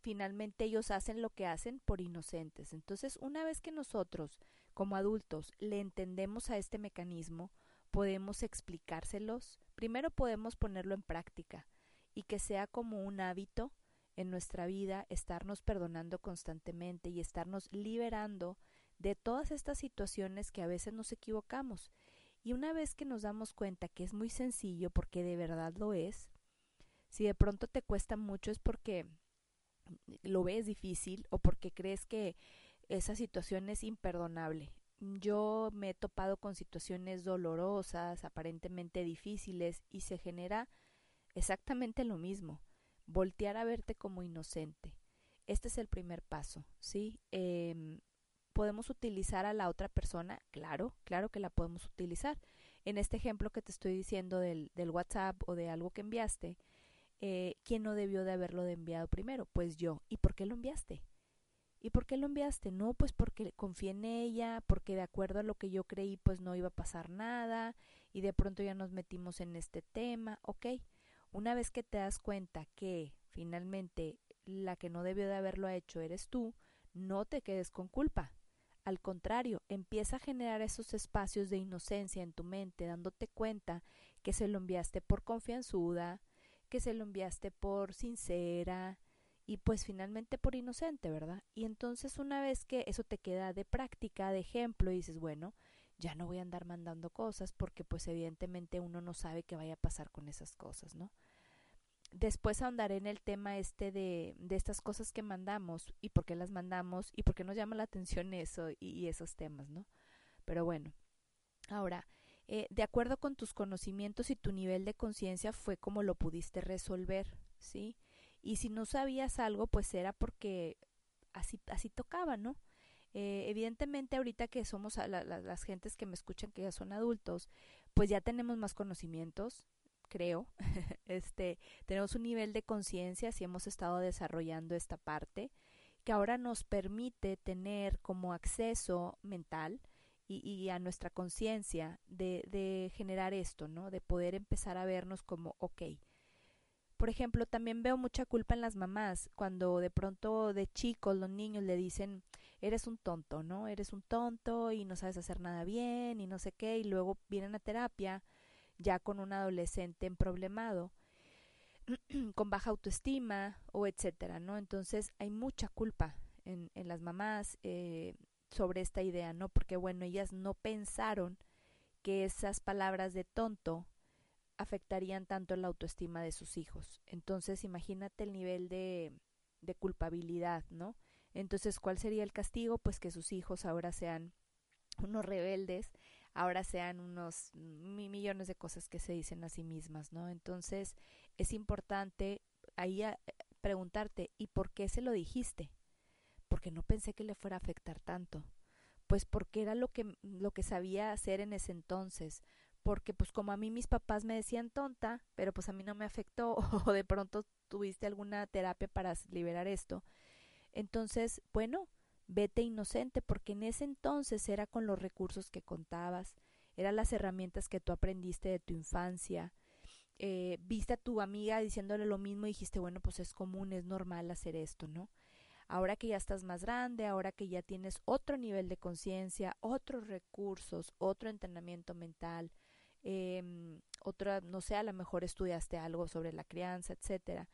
finalmente 0.00 0.66
ellos 0.66 0.92
hacen 0.92 1.20
lo 1.20 1.30
que 1.30 1.46
hacen 1.46 1.80
por 1.80 2.00
inocentes. 2.00 2.72
Entonces, 2.72 3.18
una 3.20 3.42
vez 3.42 3.60
que 3.60 3.72
nosotros, 3.72 4.38
como 4.72 4.94
adultos, 4.94 5.52
le 5.58 5.80
entendemos 5.80 6.48
a 6.50 6.58
este 6.58 6.78
mecanismo, 6.78 7.50
podemos 7.90 8.44
explicárselos. 8.44 9.58
Primero 9.74 10.10
podemos 10.10 10.54
ponerlo 10.54 10.94
en 10.94 11.02
práctica 11.02 11.66
y 12.14 12.24
que 12.24 12.38
sea 12.38 12.66
como 12.66 13.04
un 13.04 13.20
hábito 13.20 13.72
en 14.16 14.30
nuestra 14.30 14.66
vida 14.66 15.06
estarnos 15.08 15.62
perdonando 15.62 16.18
constantemente 16.18 17.08
y 17.08 17.20
estarnos 17.20 17.72
liberando 17.72 18.58
de 18.98 19.14
todas 19.14 19.50
estas 19.50 19.78
situaciones 19.78 20.52
que 20.52 20.62
a 20.62 20.66
veces 20.66 20.92
nos 20.92 21.12
equivocamos. 21.12 21.90
Y 22.42 22.52
una 22.52 22.72
vez 22.72 22.94
que 22.94 23.04
nos 23.04 23.22
damos 23.22 23.54
cuenta 23.54 23.88
que 23.88 24.04
es 24.04 24.14
muy 24.14 24.30
sencillo, 24.30 24.90
porque 24.90 25.22
de 25.22 25.36
verdad 25.36 25.74
lo 25.76 25.92
es, 25.94 26.30
si 27.08 27.24
de 27.24 27.34
pronto 27.34 27.66
te 27.66 27.82
cuesta 27.82 28.16
mucho 28.16 28.50
es 28.50 28.58
porque 28.58 29.06
lo 30.22 30.42
ves 30.44 30.66
difícil 30.66 31.26
o 31.30 31.38
porque 31.38 31.72
crees 31.72 32.06
que 32.06 32.36
esa 32.88 33.14
situación 33.14 33.68
es 33.68 33.84
imperdonable. 33.84 34.72
Yo 35.00 35.70
me 35.72 35.90
he 35.90 35.94
topado 35.94 36.36
con 36.36 36.54
situaciones 36.54 37.24
dolorosas, 37.24 38.24
aparentemente 38.24 39.02
difíciles, 39.02 39.82
y 39.90 40.02
se 40.02 40.18
genera 40.18 40.68
exactamente 41.40 42.04
lo 42.04 42.18
mismo, 42.18 42.60
voltear 43.06 43.56
a 43.56 43.64
verte 43.64 43.94
como 43.94 44.22
inocente. 44.22 44.94
Este 45.46 45.68
es 45.68 45.78
el 45.78 45.88
primer 45.88 46.22
paso, 46.22 46.66
¿sí? 46.80 47.18
Eh, 47.32 47.98
¿Podemos 48.52 48.90
utilizar 48.90 49.46
a 49.46 49.54
la 49.54 49.70
otra 49.70 49.88
persona? 49.88 50.42
Claro, 50.50 50.94
claro 51.04 51.30
que 51.30 51.40
la 51.40 51.48
podemos 51.48 51.86
utilizar. 51.86 52.38
En 52.84 52.98
este 52.98 53.16
ejemplo 53.16 53.48
que 53.48 53.62
te 53.62 53.72
estoy 53.72 53.94
diciendo 53.94 54.38
del, 54.38 54.70
del 54.74 54.90
WhatsApp 54.90 55.42
o 55.48 55.54
de 55.54 55.70
algo 55.70 55.90
que 55.92 56.02
enviaste, 56.02 56.58
eh, 57.22 57.54
¿quién 57.64 57.84
no 57.84 57.94
debió 57.94 58.22
de 58.24 58.32
haberlo 58.32 58.66
enviado 58.66 59.08
primero? 59.08 59.46
Pues 59.46 59.78
yo. 59.78 60.02
¿Y 60.10 60.18
por 60.18 60.34
qué 60.34 60.44
lo 60.44 60.54
enviaste? 60.54 61.02
¿Y 61.80 61.88
por 61.88 62.04
qué 62.04 62.18
lo 62.18 62.26
enviaste? 62.26 62.70
No, 62.70 62.92
pues 62.92 63.14
porque 63.14 63.52
confié 63.52 63.92
en 63.92 64.04
ella, 64.04 64.62
porque 64.66 64.94
de 64.94 65.00
acuerdo 65.00 65.40
a 65.40 65.42
lo 65.42 65.54
que 65.54 65.70
yo 65.70 65.84
creí, 65.84 66.18
pues 66.18 66.42
no 66.42 66.54
iba 66.54 66.68
a 66.68 66.70
pasar 66.82 67.08
nada, 67.08 67.74
y 68.12 68.20
de 68.20 68.34
pronto 68.34 68.62
ya 68.62 68.74
nos 68.74 68.92
metimos 68.92 69.40
en 69.40 69.56
este 69.56 69.80
tema, 69.80 70.38
ok. 70.42 70.66
Una 71.32 71.54
vez 71.54 71.70
que 71.70 71.82
te 71.82 71.98
das 71.98 72.18
cuenta 72.18 72.66
que 72.74 73.14
finalmente 73.28 74.18
la 74.44 74.76
que 74.76 74.90
no 74.90 75.02
debió 75.02 75.28
de 75.28 75.36
haberlo 75.36 75.68
hecho 75.68 76.00
eres 76.00 76.28
tú, 76.28 76.54
no 76.92 77.24
te 77.24 77.40
quedes 77.42 77.70
con 77.70 77.88
culpa. 77.88 78.32
Al 78.84 79.00
contrario, 79.00 79.62
empieza 79.68 80.16
a 80.16 80.20
generar 80.20 80.62
esos 80.62 80.94
espacios 80.94 81.50
de 81.50 81.58
inocencia 81.58 82.22
en 82.22 82.32
tu 82.32 82.44
mente, 82.44 82.86
dándote 82.86 83.28
cuenta 83.28 83.84
que 84.22 84.32
se 84.32 84.48
lo 84.48 84.58
enviaste 84.58 85.00
por 85.00 85.22
confianzuda, 85.22 86.20
que 86.68 86.80
se 86.80 86.94
lo 86.94 87.04
enviaste 87.04 87.50
por 87.50 87.92
sincera 87.92 88.98
y 89.46 89.58
pues 89.58 89.84
finalmente 89.84 90.38
por 90.38 90.54
inocente, 90.54 91.10
¿verdad? 91.10 91.42
Y 91.54 91.64
entonces 91.64 92.18
una 92.18 92.40
vez 92.40 92.64
que 92.64 92.84
eso 92.86 93.04
te 93.04 93.18
queda 93.18 93.52
de 93.52 93.64
práctica, 93.64 94.30
de 94.30 94.40
ejemplo, 94.40 94.90
y 94.90 94.96
dices, 94.96 95.18
bueno, 95.18 95.54
ya 96.00 96.14
no 96.14 96.26
voy 96.26 96.38
a 96.38 96.42
andar 96.42 96.64
mandando 96.64 97.10
cosas 97.10 97.52
porque 97.52 97.84
pues 97.84 98.08
evidentemente 98.08 98.80
uno 98.80 99.00
no 99.00 99.14
sabe 99.14 99.42
qué 99.42 99.54
vaya 99.54 99.74
a 99.74 99.80
pasar 99.80 100.10
con 100.10 100.28
esas 100.28 100.56
cosas, 100.56 100.94
¿no? 100.94 101.12
Después 102.10 102.60
ahondaré 102.60 102.96
en 102.96 103.06
el 103.06 103.20
tema 103.20 103.58
este 103.58 103.92
de, 103.92 104.34
de 104.38 104.56
estas 104.56 104.80
cosas 104.80 105.12
que 105.12 105.22
mandamos 105.22 105.94
y 106.00 106.08
por 106.08 106.24
qué 106.24 106.34
las 106.34 106.50
mandamos 106.50 107.12
y 107.14 107.22
por 107.22 107.34
qué 107.36 107.44
nos 107.44 107.54
llama 107.54 107.76
la 107.76 107.84
atención 107.84 108.34
eso 108.34 108.70
y, 108.80 109.06
esos 109.06 109.36
temas, 109.36 109.68
¿no? 109.68 109.86
Pero 110.44 110.64
bueno, 110.64 110.92
ahora, 111.68 112.08
eh, 112.48 112.66
de 112.70 112.82
acuerdo 112.82 113.16
con 113.18 113.36
tus 113.36 113.54
conocimientos 113.54 114.30
y 114.30 114.36
tu 114.36 114.50
nivel 114.50 114.84
de 114.84 114.94
conciencia 114.94 115.52
fue 115.52 115.76
como 115.76 116.02
lo 116.02 116.16
pudiste 116.16 116.60
resolver, 116.60 117.38
¿sí? 117.58 117.96
Y 118.42 118.56
si 118.56 118.70
no 118.70 118.86
sabías 118.86 119.38
algo, 119.38 119.68
pues 119.68 119.94
era 119.94 120.12
porque 120.12 120.78
así, 121.32 121.60
así 121.66 121.90
tocaba, 121.90 122.36
¿no? 122.36 122.56
Eh, 123.12 123.46
evidentemente 123.48 124.16
ahorita 124.16 124.46
que 124.46 124.64
somos 124.64 124.96
las 124.96 125.62
gentes 125.64 125.96
que 125.96 126.06
me 126.06 126.14
escuchan 126.14 126.52
que 126.52 126.62
ya 126.62 126.72
son 126.72 126.92
adultos, 126.92 127.48
pues 127.94 128.08
ya 128.08 128.20
tenemos 128.20 128.56
más 128.56 128.72
conocimientos, 128.72 129.64
creo, 130.08 130.46
este, 131.06 131.58
tenemos 131.86 132.14
un 132.14 132.22
nivel 132.22 132.52
de 132.52 132.62
conciencia 132.62 133.32
si 133.32 133.44
hemos 133.44 133.66
estado 133.66 133.98
desarrollando 133.98 134.74
esta 134.74 134.96
parte 134.96 135.50
que 136.04 136.12
ahora 136.12 136.38
nos 136.38 136.64
permite 136.64 137.36
tener 137.36 137.98
como 138.00 138.32
acceso 138.32 139.18
mental 139.22 139.80
y, 140.32 140.68
a 140.68 140.78
nuestra 140.78 141.10
conciencia 141.10 141.98
de, 142.06 142.44
de 142.46 142.92
generar 142.94 143.34
esto, 143.34 143.66
¿no? 143.66 143.90
De 143.90 144.00
poder 144.00 144.36
empezar 144.36 144.76
a 144.76 144.84
vernos 144.84 145.24
como, 145.24 145.56
ok. 145.58 145.82
Por 146.96 147.08
ejemplo, 147.08 147.46
también 147.46 147.82
veo 147.82 147.96
mucha 147.96 148.24
culpa 148.26 148.54
en 148.54 148.60
las 148.60 148.76
mamás 148.76 149.28
cuando 149.34 149.78
de 149.80 149.90
pronto 149.90 150.54
de 150.54 150.68
chicos 150.68 151.16
los 151.16 151.30
niños 151.30 151.64
le 151.64 151.74
dicen, 151.74 152.22
eres 152.60 152.86
un 152.86 152.98
tonto, 152.98 153.42
¿no? 153.42 153.68
Eres 153.68 153.92
un 153.92 154.02
tonto 154.02 154.72
y 154.72 154.84
no 154.84 154.96
sabes 154.96 155.16
hacer 155.16 155.40
nada 155.40 155.64
bien 155.64 156.20
y 156.20 156.26
no 156.26 156.38
sé 156.38 156.52
qué, 156.52 156.78
y 156.78 156.84
luego 156.84 157.18
vienen 157.28 157.54
a 157.54 157.58
terapia 157.58 158.22
ya 158.78 158.98
con 158.98 159.20
un 159.20 159.32
adolescente 159.32 160.06
en 160.06 160.16
problemado 160.16 160.92
con 162.34 162.50
baja 162.50 162.70
autoestima 162.70 163.58
o 163.72 163.86
etcétera, 163.86 164.40
¿no? 164.40 164.58
Entonces 164.58 165.12
hay 165.18 165.30
mucha 165.30 165.68
culpa 165.68 166.16
en, 166.44 166.70
en 166.74 166.88
las 166.88 167.02
mamás, 167.02 167.58
eh, 167.62 168.14
sobre 168.50 168.80
esta 168.80 169.02
idea, 169.02 169.32
¿no? 169.32 169.48
Porque 169.48 169.76
bueno, 169.76 170.04
ellas 170.04 170.32
no 170.32 170.54
pensaron 170.54 171.38
que 172.02 172.24
esas 172.24 172.60
palabras 172.60 173.14
de 173.14 173.24
tonto 173.24 173.86
afectarían 174.56 175.26
tanto 175.26 175.56
la 175.56 175.68
autoestima 175.68 176.22
de 176.22 176.32
sus 176.32 176.56
hijos. 176.56 177.00
Entonces, 177.06 177.64
imagínate 177.64 178.24
el 178.24 178.32
nivel 178.32 178.68
de, 178.68 179.12
de 179.60 179.74
culpabilidad, 179.74 180.64
¿no? 180.70 180.96
Entonces, 181.34 181.80
¿cuál 181.80 181.98
sería 181.98 182.22
el 182.22 182.32
castigo? 182.32 182.78
Pues 182.78 182.98
que 183.00 183.10
sus 183.10 183.32
hijos 183.32 183.64
ahora 183.64 183.92
sean 183.92 184.32
unos 184.98 185.24
rebeldes, 185.24 185.90
ahora 186.34 186.64
sean 186.64 187.00
unos 187.00 187.54
millones 187.54 188.48
de 188.48 188.54
cosas 188.54 188.88
que 188.88 188.98
se 188.98 189.12
dicen 189.12 189.44
a 189.44 189.48
sí 189.48 189.64
mismas, 189.64 190.12
¿no? 190.12 190.28
Entonces, 190.28 190.94
es 191.36 191.52
importante 191.52 192.42
ahí 192.76 193.02
eh, 193.02 193.16
preguntarte, 193.60 194.30
¿y 194.38 194.48
por 194.48 194.70
qué 194.70 194.88
se 194.88 195.02
lo 195.02 195.12
dijiste? 195.12 195.70
porque 196.50 196.72
no 196.72 196.82
pensé 196.82 197.14
que 197.14 197.24
le 197.24 197.36
fuera 197.36 197.56
a 197.56 197.58
afectar 197.58 198.00
tanto. 198.00 198.44
Pues 199.06 199.24
porque 199.24 199.62
era 199.62 199.74
lo 199.74 199.88
que, 199.88 200.16
lo 200.20 200.50
que 200.50 200.62
sabía 200.62 201.12
hacer 201.12 201.40
en 201.40 201.52
ese 201.52 201.72
entonces. 201.72 202.42
Porque 202.82 203.14
pues 203.14 203.32
como 203.32 203.52
a 203.52 203.56
mí 203.56 203.70
mis 203.70 203.86
papás 203.86 204.24
me 204.24 204.34
decían 204.34 204.68
tonta, 204.68 205.24
pero 205.36 205.52
pues 205.52 205.68
a 205.68 205.72
mí 205.72 205.84
no 205.84 205.94
me 205.94 206.04
afectó 206.04 206.56
o 206.86 206.92
de 206.92 207.04
pronto 207.04 207.46
tuviste 207.68 208.06
alguna 208.06 208.46
terapia 208.48 208.88
para 208.88 209.14
liberar 209.30 209.68
esto. 209.68 210.02
Entonces, 210.72 211.42
bueno, 211.52 211.88
vete 212.26 212.62
inocente 212.62 213.22
porque 213.22 213.52
en 213.52 213.62
ese 213.62 213.84
entonces 213.84 214.48
era 214.48 214.66
con 214.66 214.86
los 214.86 214.98
recursos 214.98 215.50
que 215.50 215.62
contabas, 215.62 216.34
eran 216.76 216.96
las 216.96 217.12
herramientas 217.12 217.68
que 217.68 217.80
tú 217.80 217.92
aprendiste 217.92 218.48
de 218.48 218.60
tu 218.60 218.74
infancia. 218.74 219.52
Eh, 220.18 220.58
viste 220.60 220.94
a 220.94 220.96
tu 220.98 221.20
amiga 221.20 221.60
diciéndole 221.60 222.06
lo 222.06 222.18
mismo 222.18 222.46
y 222.46 222.50
dijiste, 222.50 222.78
bueno, 222.78 223.00
pues 223.00 223.20
es 223.20 223.32
común, 223.32 223.72
es 223.72 223.84
normal 223.84 224.30
hacer 224.30 224.56
esto, 224.56 224.86
¿no? 224.86 225.08
ahora 225.70 225.96
que 225.96 226.08
ya 226.08 226.16
estás 226.16 226.42
más 226.44 226.62
grande, 226.62 227.06
ahora 227.06 227.32
que 227.32 227.48
ya 227.48 227.62
tienes 227.62 228.00
otro 228.04 228.36
nivel 228.36 228.68
de 228.68 228.76
conciencia, 228.76 229.56
otros 229.60 230.08
recursos, 230.08 230.92
otro 230.98 231.30
entrenamiento 231.30 231.94
mental, 231.94 232.50
eh, 233.02 233.78
otra, 234.02 234.40
no 234.40 234.60
sé, 234.60 234.74
a 234.74 234.82
lo 234.82 234.92
mejor 234.92 235.22
estudiaste 235.24 235.78
algo 235.78 236.08
sobre 236.08 236.32
la 236.32 236.44
crianza, 236.44 236.92
etcétera, 236.92 237.48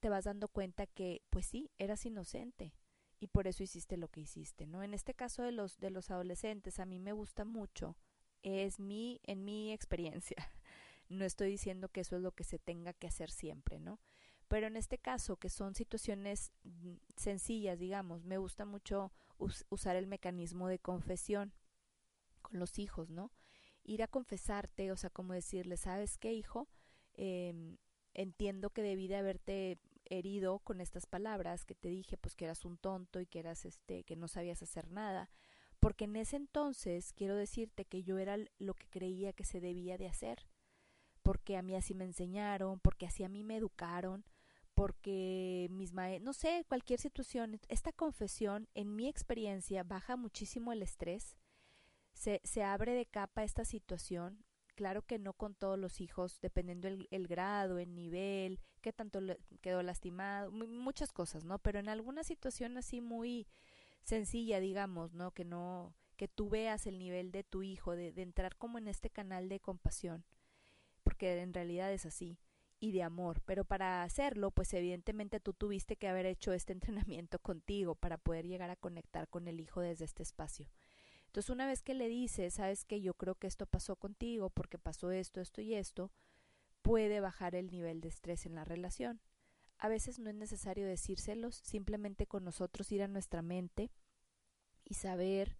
te, 0.00 0.08
vas 0.08 0.24
dando 0.24 0.48
cuenta 0.48 0.86
que, 0.86 1.22
pues 1.30 1.46
sí, 1.46 1.70
eras 1.78 2.06
inocente 2.06 2.72
y 3.18 3.26
por 3.26 3.46
eso 3.46 3.62
hiciste 3.62 3.96
lo 3.96 4.08
que 4.08 4.20
hiciste, 4.20 4.66
¿no? 4.66 4.82
En 4.82 4.94
este 4.94 5.12
caso 5.12 5.42
de 5.42 5.52
los, 5.52 5.78
de 5.78 5.90
los 5.90 6.10
adolescentes, 6.10 6.80
a 6.80 6.86
mí 6.86 6.98
me 6.98 7.12
gusta 7.12 7.44
mucho, 7.44 7.96
es 8.42 8.80
mi, 8.80 9.20
en 9.24 9.44
mi 9.44 9.72
experiencia. 9.72 10.36
No 11.08 11.24
estoy 11.24 11.50
diciendo 11.50 11.88
que 11.88 12.02
eso 12.02 12.14
es 12.14 12.22
lo 12.22 12.30
que 12.30 12.44
se 12.44 12.60
tenga 12.60 12.92
que 12.92 13.08
hacer 13.08 13.32
siempre, 13.32 13.80
¿no? 13.80 13.98
Pero 14.46 14.68
en 14.68 14.76
este 14.76 14.96
caso, 14.96 15.38
que 15.38 15.48
son 15.48 15.74
situaciones 15.74 16.52
mm, 16.62 16.92
sencillas, 17.16 17.80
digamos, 17.80 18.22
me 18.22 18.38
gusta 18.38 18.64
mucho 18.64 19.12
usar 19.70 19.96
el 19.96 20.06
mecanismo 20.06 20.68
de 20.68 20.78
confesión 20.78 21.52
con 22.42 22.60
los 22.60 22.78
hijos, 22.78 23.10
¿no? 23.10 23.32
Ir 23.82 24.04
a 24.04 24.06
confesarte, 24.06 24.92
o 24.92 24.96
sea, 24.96 25.10
como 25.10 25.32
decirle, 25.32 25.76
¿sabes 25.76 26.16
qué, 26.16 26.32
hijo? 26.32 26.68
Eh, 27.14 27.76
entiendo 28.14 28.70
que 28.70 28.82
debí 28.82 29.08
de 29.08 29.16
haberte 29.16 29.78
herido 30.06 30.58
con 30.58 30.80
estas 30.80 31.06
palabras 31.06 31.64
que 31.64 31.74
te 31.74 31.88
dije, 31.88 32.16
pues 32.16 32.34
que 32.34 32.44
eras 32.44 32.64
un 32.64 32.76
tonto 32.76 33.20
y 33.20 33.26
que 33.26 33.38
eras 33.38 33.64
este, 33.64 34.04
que 34.04 34.16
no 34.16 34.28
sabías 34.28 34.62
hacer 34.62 34.90
nada, 34.90 35.30
porque 35.78 36.04
en 36.04 36.16
ese 36.16 36.36
entonces 36.36 37.12
quiero 37.12 37.36
decirte 37.36 37.84
que 37.84 38.02
yo 38.02 38.18
era 38.18 38.36
lo 38.58 38.74
que 38.74 38.88
creía 38.88 39.32
que 39.32 39.44
se 39.44 39.60
debía 39.60 39.96
de 39.96 40.08
hacer, 40.08 40.46
porque 41.22 41.56
a 41.56 41.62
mí 41.62 41.74
así 41.74 41.94
me 41.94 42.04
enseñaron, 42.04 42.80
porque 42.80 43.06
así 43.06 43.24
a 43.24 43.28
mí 43.28 43.44
me 43.44 43.56
educaron, 43.56 44.24
porque 44.74 45.68
mis 45.70 45.92
maestros, 45.92 46.24
no 46.24 46.32
sé, 46.32 46.64
cualquier 46.68 47.00
situación, 47.00 47.60
esta 47.68 47.92
confesión, 47.92 48.68
en 48.74 48.94
mi 48.96 49.08
experiencia, 49.08 49.82
baja 49.82 50.16
muchísimo 50.16 50.72
el 50.72 50.82
estrés, 50.82 51.36
se, 52.12 52.40
se 52.44 52.62
abre 52.62 52.94
de 52.94 53.06
capa 53.06 53.44
esta 53.44 53.64
situación, 53.64 54.44
claro 54.80 55.02
que 55.02 55.18
no 55.18 55.34
con 55.34 55.54
todos 55.54 55.78
los 55.78 56.00
hijos, 56.00 56.40
dependiendo 56.40 56.88
el, 56.88 57.26
grado, 57.26 57.78
el 57.78 57.94
nivel, 57.94 58.58
qué 58.80 58.94
tanto 58.94 59.20
quedó 59.60 59.82
lastimado, 59.82 60.50
muchas 60.50 61.12
cosas, 61.12 61.44
¿no? 61.44 61.58
Pero 61.58 61.80
en 61.80 61.90
alguna 61.90 62.24
situación 62.24 62.78
así 62.78 63.02
muy 63.02 63.46
sencilla, 64.04 64.58
digamos, 64.58 65.12
¿no? 65.12 65.32
Que 65.32 65.44
no, 65.44 65.94
que 66.16 66.28
tú 66.28 66.48
veas 66.48 66.86
el 66.86 66.98
nivel 66.98 67.30
de 67.30 67.44
tu 67.44 67.62
hijo, 67.62 67.94
de, 67.94 68.10
de 68.10 68.22
entrar 68.22 68.56
como 68.56 68.78
en 68.78 68.88
este 68.88 69.10
canal 69.10 69.50
de 69.50 69.60
compasión, 69.60 70.24
porque 71.02 71.42
en 71.42 71.52
realidad 71.52 71.92
es 71.92 72.06
así 72.06 72.38
y 72.78 72.92
de 72.92 73.02
amor, 73.02 73.42
pero 73.44 73.66
para 73.66 74.02
hacerlo, 74.02 74.50
pues 74.50 74.72
evidentemente 74.72 75.40
tú 75.40 75.52
tuviste 75.52 75.96
que 75.96 76.08
haber 76.08 76.24
hecho 76.24 76.54
este 76.54 76.72
entrenamiento 77.12 77.38
contigo 77.38 77.96
para 77.96 78.16
poder 78.16 78.46
llegar 78.46 78.70
a 78.70 78.76
conectar 78.76 79.28
con 79.28 79.46
el 79.46 79.60
hijo 79.60 79.82
desde 79.82 80.06
este 80.06 80.22
espacio. 80.22 80.70
Entonces, 81.30 81.50
una 81.50 81.64
vez 81.64 81.80
que 81.80 81.94
le 81.94 82.08
dices, 82.08 82.54
sabes 82.54 82.84
que 82.84 83.00
yo 83.00 83.14
creo 83.14 83.36
que 83.36 83.46
esto 83.46 83.64
pasó 83.64 83.94
contigo 83.94 84.50
porque 84.50 84.78
pasó 84.78 85.12
esto, 85.12 85.40
esto 85.40 85.60
y 85.60 85.74
esto, 85.74 86.10
puede 86.82 87.20
bajar 87.20 87.54
el 87.54 87.70
nivel 87.70 88.00
de 88.00 88.08
estrés 88.08 88.46
en 88.46 88.56
la 88.56 88.64
relación. 88.64 89.20
A 89.78 89.88
veces 89.88 90.18
no 90.18 90.28
es 90.28 90.34
necesario 90.34 90.88
decírselos, 90.88 91.54
simplemente 91.54 92.26
con 92.26 92.42
nosotros 92.42 92.90
ir 92.90 93.04
a 93.04 93.06
nuestra 93.06 93.42
mente 93.42 93.92
y 94.84 94.94
saber 94.94 95.56